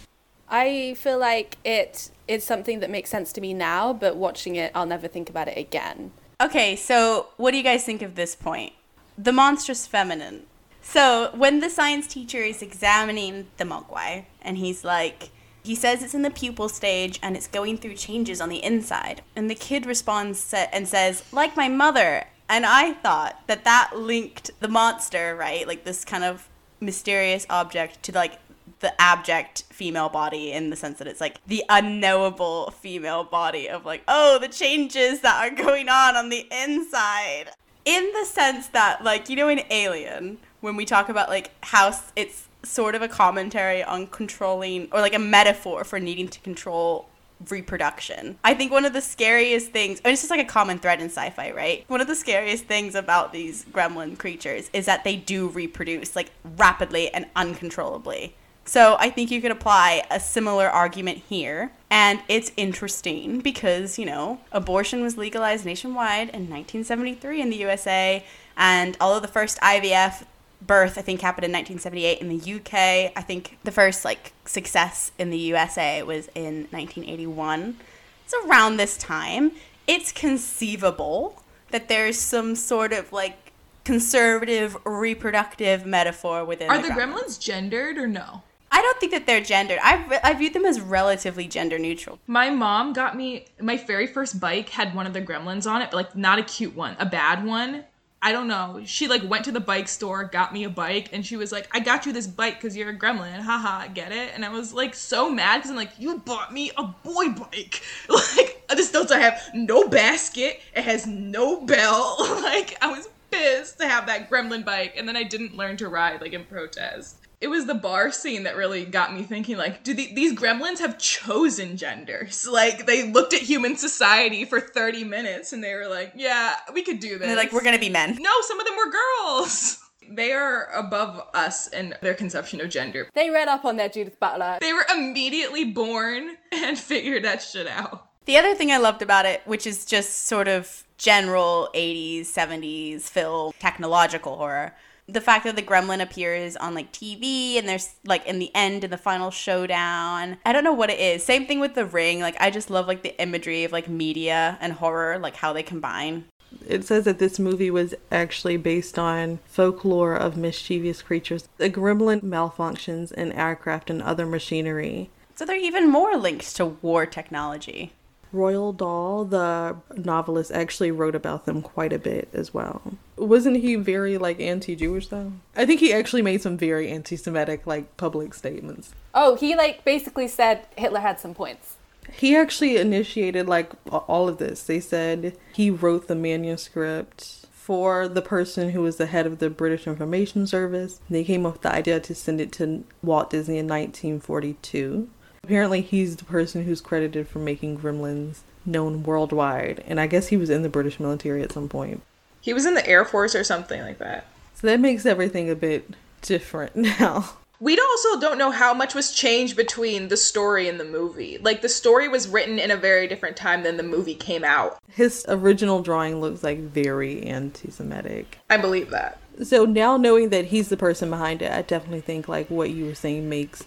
I 0.48 0.96
feel 0.98 1.18
like 1.18 1.58
it's 1.64 2.12
something 2.40 2.80
that 2.80 2.90
makes 2.90 3.10
sense 3.10 3.34
to 3.34 3.42
me 3.42 3.54
now, 3.54 3.94
but 3.94 4.16
watching 4.16 4.56
it, 4.56 4.72
I'll 4.76 4.86
never 4.86 5.08
think 5.08 5.30
about 5.30 5.48
it 5.48 5.58
again. 5.58 6.12
Okay, 6.42 6.76
so 6.76 7.28
what 7.38 7.52
do 7.52 7.58
you 7.58 7.64
guys 7.64 7.84
think 7.84 8.02
of 8.02 8.16
this 8.16 8.36
point? 8.36 8.74
The 9.18 9.32
monstrous 9.32 9.88
feminine. 9.88 10.46
So 10.82 11.32
when 11.34 11.62
the 11.62 11.70
science 11.70 12.06
teacher 12.06 12.40
is 12.40 12.62
examining 12.62 13.48
the 13.58 13.64
mogwai, 13.64 14.26
and 14.42 14.58
he's 14.58 14.84
like, 14.84 15.32
he 15.64 15.74
says 15.74 16.04
it's 16.04 16.14
in 16.14 16.22
the 16.22 16.30
pupil 16.30 16.70
stage 16.70 17.20
and 17.24 17.36
it's 17.36 17.48
going 17.48 17.80
through 17.80 17.96
changes 17.96 18.40
on 18.40 18.50
the 18.50 18.64
inside, 18.64 19.24
and 19.36 19.50
the 19.50 19.56
kid 19.56 19.88
responds 19.88 20.54
and 20.54 20.88
says, 20.88 21.24
like 21.32 21.58
my 21.58 21.68
mother. 21.68 22.26
And 22.48 22.68
I 22.68 22.94
thought 22.94 23.42
that 23.48 23.64
that 23.64 23.94
linked 23.96 24.52
the 24.60 24.68
monster, 24.68 25.36
right? 25.36 25.68
Like 25.68 25.86
this 25.86 26.06
kind 26.06 26.24
of 26.24 26.48
mysterious 26.80 27.48
object 27.50 28.04
to 28.04 28.12
like 28.12 28.38
the 28.80 29.00
abject 29.02 29.64
female 29.70 30.10
body 30.10 30.52
in 30.52 30.70
the 30.70 30.76
sense 30.76 31.00
that 31.00 31.08
it's 31.08 31.22
like 31.22 31.40
the 31.48 31.64
unknowable 31.70 32.72
female 32.72 33.24
body 33.24 33.70
of 33.70 33.86
like 33.86 34.04
oh 34.08 34.38
the 34.40 34.48
changes 34.48 35.22
that 35.22 35.36
are 35.42 35.56
going 35.56 35.90
on 35.90 36.16
on 36.16 36.30
the 36.30 36.48
inside 36.52 37.46
in 37.86 38.12
the 38.14 38.26
sense 38.26 38.68
that 38.68 39.04
like 39.04 39.30
you 39.30 39.36
know 39.36 39.48
in 39.48 39.62
alien 39.70 40.38
when 40.62 40.76
we 40.76 40.86
talk 40.86 41.10
about 41.10 41.30
like 41.30 41.52
how 41.64 41.96
it's 42.16 42.48
sort 42.64 42.96
of 42.96 43.02
a 43.02 43.08
commentary 43.08 43.84
on 43.84 44.08
controlling 44.08 44.88
or 44.92 45.00
like 45.00 45.14
a 45.14 45.20
metaphor 45.20 45.84
for 45.84 46.00
needing 46.00 46.28
to 46.28 46.40
control 46.40 47.08
reproduction. 47.50 48.38
I 48.44 48.54
think 48.54 48.72
one 48.72 48.86
of 48.86 48.94
the 48.94 49.02
scariest 49.02 49.72
things, 49.72 50.02
and 50.04 50.12
it's 50.12 50.22
just 50.22 50.32
like 50.32 50.40
a 50.40 50.46
common 50.46 50.80
thread 50.80 51.00
in 51.00 51.08
sci 51.08 51.30
fi, 51.32 51.52
right? 51.52 51.86
One 51.88 52.02
of 52.02 52.08
the 52.08 52.16
scariest 52.16 52.66
things 52.66 52.96
about 52.96 53.34
these 53.34 53.66
gremlin 53.66 54.18
creatures 54.18 54.70
is 54.74 54.86
that 54.86 55.04
they 55.04 55.16
do 55.16 55.50
reproduce 55.50 56.16
like 56.16 56.32
rapidly 56.58 57.14
and 57.14 57.28
uncontrollably. 57.36 58.36
So 58.66 58.98
I 59.00 59.12
think 59.12 59.30
you 59.30 59.42
could 59.42 59.52
apply 59.52 60.04
a 60.10 60.20
similar 60.20 60.68
argument 60.68 61.20
here. 61.30 61.72
And 61.92 62.20
it's 62.28 62.52
interesting 62.58 63.40
because, 63.40 64.00
you 64.00 64.06
know, 64.06 64.40
abortion 64.52 65.02
was 65.02 65.18
legalized 65.18 65.66
nationwide 65.66 66.30
in 66.30 66.50
1973 66.50 67.42
in 67.42 67.50
the 67.52 67.58
USA. 67.58 68.26
And 68.58 68.98
although 69.00 69.20
the 69.20 69.28
first 69.28 69.60
IVF 69.62 70.26
birth, 70.62 70.98
I 70.98 71.02
think, 71.02 71.22
happened 71.22 71.46
in 71.46 71.52
1978 71.52 72.20
in 72.20 72.30
the 72.30 72.56
UK, 72.56 73.14
I 73.16 73.22
think 73.22 73.58
the 73.64 73.72
first, 73.72 74.04
like, 74.04 74.34
success 74.46 75.12
in 75.20 75.30
the 75.30 75.38
USA 75.38 76.02
was 76.02 76.28
in 76.34 76.68
1981. 76.72 77.78
It's 78.24 78.34
around 78.46 78.78
this 78.78 78.98
time. 78.98 79.52
It's 79.86 80.12
conceivable 80.12 81.44
that 81.70 81.88
there's 81.88 82.18
some 82.18 82.56
sort 82.56 82.94
of, 82.94 83.14
like, 83.14 83.52
conservative 83.84 84.76
reproductive 84.84 85.86
metaphor 85.86 86.44
within 86.44 86.70
Are 86.72 86.82
the 86.82 86.88
the 86.88 86.94
gremlins. 86.96 87.14
gremlins 87.14 87.40
gendered 87.40 87.98
or 87.98 88.08
no? 88.08 88.42
Don't 88.86 89.00
think 89.00 89.14
that 89.14 89.26
they're 89.26 89.42
gendered. 89.42 89.80
I, 89.82 90.20
I 90.24 90.36
view 90.36 90.52
them 90.52 90.64
as 90.64 90.80
relatively 90.80 91.48
gender 91.48 91.80
neutral. 91.80 92.20
My 92.28 92.52
mom 92.52 92.94
got 92.94 93.18
me 93.18 93.46
my 93.60 93.78
very 93.78 94.06
first 94.06 94.40
bike 94.40 94.70
had 94.70 94.94
one 94.94 95.08
of 95.08 95.14
the 95.14 95.24
gremlins 95.24 95.66
on 95.66 95.82
it, 95.82 95.90
but 95.90 95.98
like 95.98 96.16
not 96.16 96.38
a 96.38 96.44
cute 96.44 96.76
one, 96.76 96.96
a 97.00 97.06
bad 97.06 97.44
one. 97.44 97.86
I 98.22 98.32
don't 98.32 98.48
know. 98.48 98.84
She 98.86 99.08
like 99.08 99.28
went 99.28 99.44
to 99.46 99.52
the 99.52 99.60
bike 99.60 99.88
store, 99.88 100.26
got 100.26 100.54
me 100.54 100.66
a 100.66 100.70
bike, 100.70 101.10
and 101.14 101.26
she 101.26 101.36
was 101.36 101.52
like, 101.52 101.68
"I 101.72 101.80
got 101.80 102.06
you 102.06 102.14
this 102.14 102.28
bike 102.28 102.62
because 102.62 102.78
you're 102.78 102.92
a 102.92 102.96
gremlin." 102.96 103.40
Haha, 103.40 103.88
get 103.88 104.12
it? 104.12 104.34
And 104.36 104.46
I 104.46 104.50
was 104.50 104.72
like 104.72 104.94
so 104.94 105.32
mad 105.32 105.58
because 105.58 105.72
I'm 105.72 105.78
like, 105.78 105.94
"You 105.98 106.20
bought 106.20 106.54
me 106.54 106.70
a 106.78 106.84
boy 106.84 107.30
bike." 107.30 107.82
Like 108.08 108.68
this 108.70 108.92
does 108.92 109.12
I 109.12 109.18
have 109.18 109.42
no 109.56 109.88
basket. 109.88 110.62
It 110.76 110.84
has 110.84 111.08
no 111.08 111.60
bell. 111.60 112.18
like 112.44 112.78
I 112.84 112.92
was 112.92 113.10
pissed 113.32 113.80
to 113.80 113.88
have 113.88 114.06
that 114.06 114.30
gremlin 114.30 114.64
bike, 114.64 114.94
and 114.96 115.08
then 115.08 115.18
I 115.18 115.24
didn't 115.24 115.58
learn 115.58 115.76
to 115.78 115.90
ride 115.90 116.22
like 116.22 116.34
in 116.34 116.46
protest. 116.46 117.25
It 117.42 117.48
was 117.48 117.66
the 117.66 117.76
bar 117.76 118.12
scene 118.12 118.44
that 118.44 118.56
really 118.56 118.86
got 118.86 119.14
me 119.14 119.24
thinking 119.24 119.58
like, 119.58 119.84
do 119.84 119.94
the, 119.94 120.14
these 120.14 120.34
gremlins 120.34 120.80
have 120.80 120.98
chosen 120.98 121.78
genders? 121.78 122.48
Like 122.48 122.86
they 122.86 123.12
looked 123.12 123.34
at 123.34 123.42
human 123.42 123.76
society 123.76 124.46
for 124.46 124.60
30 124.60 125.04
minutes 125.04 125.52
and 125.54 125.64
they 125.64 125.74
were 125.74 125.88
like, 125.88 126.14
yeah, 126.16 126.56
we 126.74 126.84
could 126.84 127.00
do 127.00 127.18
this. 127.18 127.22
And 127.22 127.30
they're 127.30 127.36
like, 127.36 127.52
we're 127.52 127.64
gonna 127.64 127.80
be 127.80 127.90
men. 127.90 128.18
No, 128.20 128.32
some 128.42 128.60
of 128.60 128.66
them 128.66 128.76
were 128.78 128.92
girls. 128.92 129.82
They 130.08 130.34
are 130.34 130.70
above 130.72 131.20
us 131.34 131.68
in 131.70 131.96
their 132.02 132.14
conception 132.14 132.62
of 132.62 132.70
gender. 132.70 133.10
They 133.16 133.32
read 133.32 133.48
up 133.48 133.66
on 133.66 133.76
their 133.78 133.90
Judith 133.90 134.20
Butler. 134.20 134.60
They 134.62 134.72
were 134.72 134.86
immediately 134.94 135.66
born 135.66 136.38
and 136.52 136.78
figured 136.78 137.24
that 137.24 137.42
shit 137.42 137.66
out. 137.68 138.08
The 138.26 138.38
other 138.38 138.54
thing 138.54 138.72
I 138.72 138.78
loved 138.78 139.02
about 139.02 139.26
it, 139.26 139.42
which 139.46 139.66
is 139.66 139.86
just 139.86 140.28
sort 140.28 140.48
of 140.48 140.84
general 140.98 141.70
80s, 141.74 142.22
70s 142.22 143.04
film 143.04 143.54
technological 143.60 144.36
horror, 144.38 144.76
the 145.08 145.22
fact 145.22 145.46
that 145.46 145.56
the 145.56 145.62
gremlin 145.62 146.02
appears 146.02 146.56
on 146.56 146.74
like 146.74 146.92
TV 146.92 147.58
and 147.58 147.68
there's 147.68 147.96
like 148.06 148.26
in 148.26 148.40
the 148.40 148.52
end 148.56 148.84
in 148.84 148.90
the 148.90 148.98
final 148.98 149.30
showdown. 149.30 150.38
I 150.46 150.52
don't 150.52 150.64
know 150.64 150.74
what 150.74 150.90
it 150.90 151.00
is. 151.00 151.24
Same 151.24 151.46
thing 151.46 151.60
with 151.60 151.76
the 151.76 151.86
ring. 151.86 152.20
Like 152.20 152.36
I 152.40 152.50
just 152.50 152.70
love 152.70 152.88
like 152.88 153.04
the 153.04 153.20
imagery 153.22 153.64
of 153.64 153.72
like 153.72 153.88
media 153.88 154.58
and 154.60 154.74
horror, 154.74 155.20
like 155.20 155.36
how 155.36 155.54
they 155.54 155.64
combine. 155.64 156.26
It 156.68 156.86
says 156.86 157.06
that 157.06 157.20
this 157.20 157.38
movie 157.38 157.70
was 157.70 157.94
actually 158.12 158.58
based 158.58 158.98
on 158.98 159.40
folklore 159.46 160.16
of 160.16 160.38
mischievous 160.38 161.02
creatures. 161.02 161.48
The 161.58 161.70
gremlin 161.70 162.22
malfunctions 162.22 163.12
in 163.12 163.32
aircraft 163.34 163.90
and 163.90 164.02
other 164.02 164.26
machinery. 164.26 165.10
So 165.36 165.46
they're 165.46 165.58
even 165.58 165.90
more 165.90 166.16
linked 166.16 166.56
to 166.56 166.66
war 166.66 167.06
technology. 167.06 167.92
Roald 168.34 168.78
Dahl, 168.78 169.26
the 169.26 169.78
novelist, 169.96 170.52
actually 170.52 170.92
wrote 170.92 171.16
about 171.16 171.46
them 171.46 171.62
quite 171.62 171.94
a 171.94 172.00
bit 172.00 172.30
as 172.34 172.54
well. 172.54 172.82
Wasn't 173.18 173.58
he 173.58 173.76
very 173.76 174.18
like 174.18 174.40
anti-Jewish 174.40 175.08
though? 175.08 175.32
I 175.56 175.66
think 175.66 175.80
he 175.80 175.94
actually 175.94 176.22
made 176.22 176.42
some 176.42 176.58
very 176.58 176.90
anti-Semitic 176.90 177.66
like 177.66 177.96
public 177.98 178.34
statements. 178.34 178.94
Oh, 179.14 179.36
he 179.36 179.56
like 179.56 179.86
basically 179.86 180.28
said 180.28 180.68
Hitler 180.76 181.00
had 181.00 181.20
some 181.20 181.34
points. 181.34 181.78
He 182.12 182.36
actually 182.36 182.78
initiated 182.78 183.48
like 183.48 183.72
all 183.90 184.28
of 184.28 184.38
this. 184.38 184.64
They 184.64 184.80
said 184.80 185.38
he 185.54 185.70
wrote 185.70 186.08
the 186.08 186.16
manuscript 186.16 187.46
for 187.52 188.08
the 188.08 188.22
person 188.22 188.70
who 188.70 188.82
was 188.82 188.98
the 188.98 189.08
head 189.08 189.26
of 189.26 189.40
the 189.40 189.50
British 189.50 189.88
Information 189.88 190.46
Service. 190.46 191.02
They 191.10 191.24
came 191.24 191.48
up 191.48 191.54
with 191.54 191.62
the 191.64 191.74
idea 191.74 192.00
to 192.00 192.14
send 192.14 192.40
it 192.40 192.52
to 192.54 192.84
Walt 193.02 193.32
Disney 193.32 193.58
in 193.58 193.66
1942. 193.66 195.10
Apparently, 195.46 195.82
he's 195.82 196.16
the 196.16 196.24
person 196.24 196.64
who's 196.64 196.82
credited 196.82 197.28
for 197.28 197.38
making 197.38 197.78
Gremlins 197.78 198.40
known 198.66 199.04
worldwide, 199.04 199.84
and 199.86 200.00
I 200.00 200.08
guess 200.08 200.30
he 200.30 200.38
was 200.38 200.50
in 200.50 200.64
the 200.64 200.70
British 200.70 201.00
military 201.00 201.44
at 201.44 201.52
some 201.52 201.70
point. 201.70 202.02
He 202.42 202.52
was 202.52 202.66
in 202.66 202.74
the 202.74 202.88
Air 202.88 203.06
Force 203.06 203.36
or 203.36 203.44
something 203.44 203.80
like 203.84 204.00
that. 204.00 204.26
So 204.56 204.66
that 204.66 204.80
makes 204.80 205.06
everything 205.06 205.52
a 205.52 205.56
bit 205.56 205.88
different 206.24 206.76
now. 207.00 207.30
We 207.60 207.78
also 207.78 208.20
don't 208.20 208.40
know 208.40 208.50
how 208.50 208.74
much 208.74 208.96
was 208.96 209.12
changed 209.12 209.56
between 209.56 210.08
the 210.08 210.18
story 210.18 210.68
and 210.68 210.80
the 210.80 210.84
movie. 210.84 211.38
Like 211.38 211.62
the 211.62 211.70
story 211.70 212.08
was 212.08 212.28
written 212.28 212.58
in 212.58 212.72
a 212.72 212.76
very 212.76 213.08
different 213.08 213.38
time 213.38 213.62
than 213.62 213.78
the 213.78 213.84
movie 213.84 214.16
came 214.16 214.44
out. 214.44 214.80
His 214.90 215.28
original 215.30 215.84
drawing 215.84 216.20
looks 216.22 216.44
like 216.44 216.58
very 216.58 217.22
anti 217.22 217.70
Semitic. 217.70 218.40
I 218.50 218.58
believe 218.58 218.90
that. 218.90 219.20
So 219.44 219.64
now 219.64 219.96
knowing 219.96 220.30
that 220.30 220.46
he's 220.46 220.70
the 220.70 220.76
person 220.78 221.12
behind 221.12 221.44
it, 221.44 221.52
I 221.52 221.62
definitely 221.62 222.02
think 222.02 222.28
like 222.28 222.50
what 222.50 222.72
you 222.72 222.86
were 222.86 222.96
saying 222.96 223.30
makes 223.30 223.64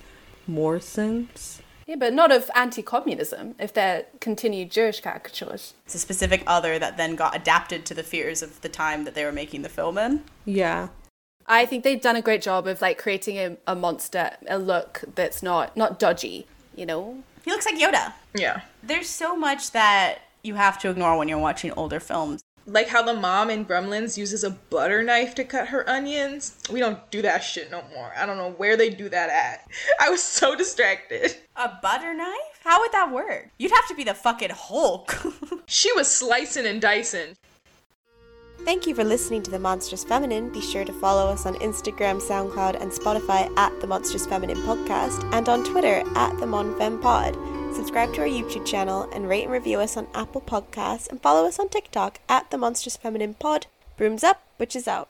more 0.48 0.80
sense. 0.80 1.62
Yeah, 1.88 1.96
but 1.96 2.12
not 2.12 2.30
of 2.30 2.50
anti-communism. 2.54 3.54
If 3.58 3.72
they're 3.72 4.04
continued 4.20 4.70
Jewish 4.70 5.00
caricatures. 5.00 5.72
It's 5.86 5.94
a 5.94 5.98
specific 5.98 6.42
other 6.46 6.78
that 6.78 6.98
then 6.98 7.16
got 7.16 7.34
adapted 7.34 7.86
to 7.86 7.94
the 7.94 8.02
fears 8.02 8.42
of 8.42 8.60
the 8.60 8.68
time 8.68 9.04
that 9.04 9.14
they 9.14 9.24
were 9.24 9.32
making 9.32 9.62
the 9.62 9.70
film 9.70 9.96
in. 9.96 10.22
Yeah. 10.44 10.88
I 11.46 11.64
think 11.64 11.84
they've 11.84 12.00
done 12.00 12.14
a 12.14 12.20
great 12.20 12.42
job 12.42 12.66
of 12.66 12.82
like 12.82 12.98
creating 12.98 13.38
a, 13.38 13.56
a 13.66 13.74
monster, 13.74 14.32
a 14.46 14.58
look 14.58 15.02
that's 15.14 15.42
not 15.42 15.78
not 15.78 15.98
dodgy. 15.98 16.46
You 16.76 16.84
know, 16.84 17.24
He 17.42 17.50
looks 17.50 17.64
like 17.64 17.76
Yoda. 17.76 18.12
Yeah. 18.34 18.60
There's 18.82 19.08
so 19.08 19.34
much 19.34 19.72
that 19.72 20.18
you 20.42 20.56
have 20.56 20.78
to 20.80 20.90
ignore 20.90 21.16
when 21.16 21.26
you're 21.26 21.38
watching 21.38 21.72
older 21.72 22.00
films. 22.00 22.42
Like 22.68 22.88
how 22.88 23.02
the 23.02 23.14
mom 23.14 23.48
in 23.48 23.64
Gremlins 23.64 24.18
uses 24.18 24.44
a 24.44 24.50
butter 24.50 25.02
knife 25.02 25.34
to 25.36 25.44
cut 25.44 25.68
her 25.68 25.88
onions. 25.88 26.58
We 26.70 26.80
don't 26.80 27.10
do 27.10 27.22
that 27.22 27.38
shit 27.38 27.70
no 27.70 27.82
more. 27.94 28.12
I 28.14 28.26
don't 28.26 28.36
know 28.36 28.50
where 28.50 28.76
they 28.76 28.90
do 28.90 29.08
that 29.08 29.30
at. 29.30 29.66
I 30.00 30.10
was 30.10 30.22
so 30.22 30.54
distracted. 30.54 31.34
A 31.56 31.72
butter 31.80 32.12
knife? 32.12 32.60
How 32.62 32.80
would 32.80 32.92
that 32.92 33.10
work? 33.10 33.48
You'd 33.58 33.72
have 33.72 33.88
to 33.88 33.94
be 33.94 34.04
the 34.04 34.14
fucking 34.14 34.50
Hulk. 34.50 35.16
She 35.70 35.92
was 35.92 36.10
slicing 36.10 36.64
and 36.64 36.80
dicing. 36.80 37.36
Thank 38.64 38.86
you 38.86 38.94
for 38.94 39.04
listening 39.04 39.42
to 39.42 39.50
The 39.50 39.58
Monstrous 39.58 40.02
Feminine. 40.02 40.50
Be 40.50 40.62
sure 40.62 40.84
to 40.84 40.92
follow 40.94 41.30
us 41.30 41.44
on 41.44 41.56
Instagram, 41.56 42.22
SoundCloud, 42.22 42.80
and 42.80 42.90
Spotify 42.90 43.54
at 43.58 43.78
The 43.80 43.86
Monstrous 43.86 44.26
Feminine 44.26 44.56
Podcast 44.58 45.22
and 45.34 45.46
on 45.46 45.64
Twitter 45.64 46.02
at 46.16 46.38
The 46.38 46.46
MonFemPod. 46.46 47.57
Subscribe 47.78 48.12
to 48.14 48.22
our 48.22 48.26
YouTube 48.26 48.66
channel 48.66 49.08
and 49.12 49.28
rate 49.28 49.44
and 49.44 49.52
review 49.52 49.78
us 49.78 49.96
on 49.96 50.08
Apple 50.12 50.40
Podcasts 50.40 51.08
and 51.08 51.22
follow 51.22 51.46
us 51.46 51.60
on 51.60 51.68
TikTok 51.68 52.18
at 52.28 52.50
The 52.50 52.58
Monstrous 52.58 52.96
Feminine 52.96 53.34
Pod. 53.34 53.68
Brooms 53.96 54.24
up, 54.24 54.42
witches 54.58 54.88
out. 54.88 55.08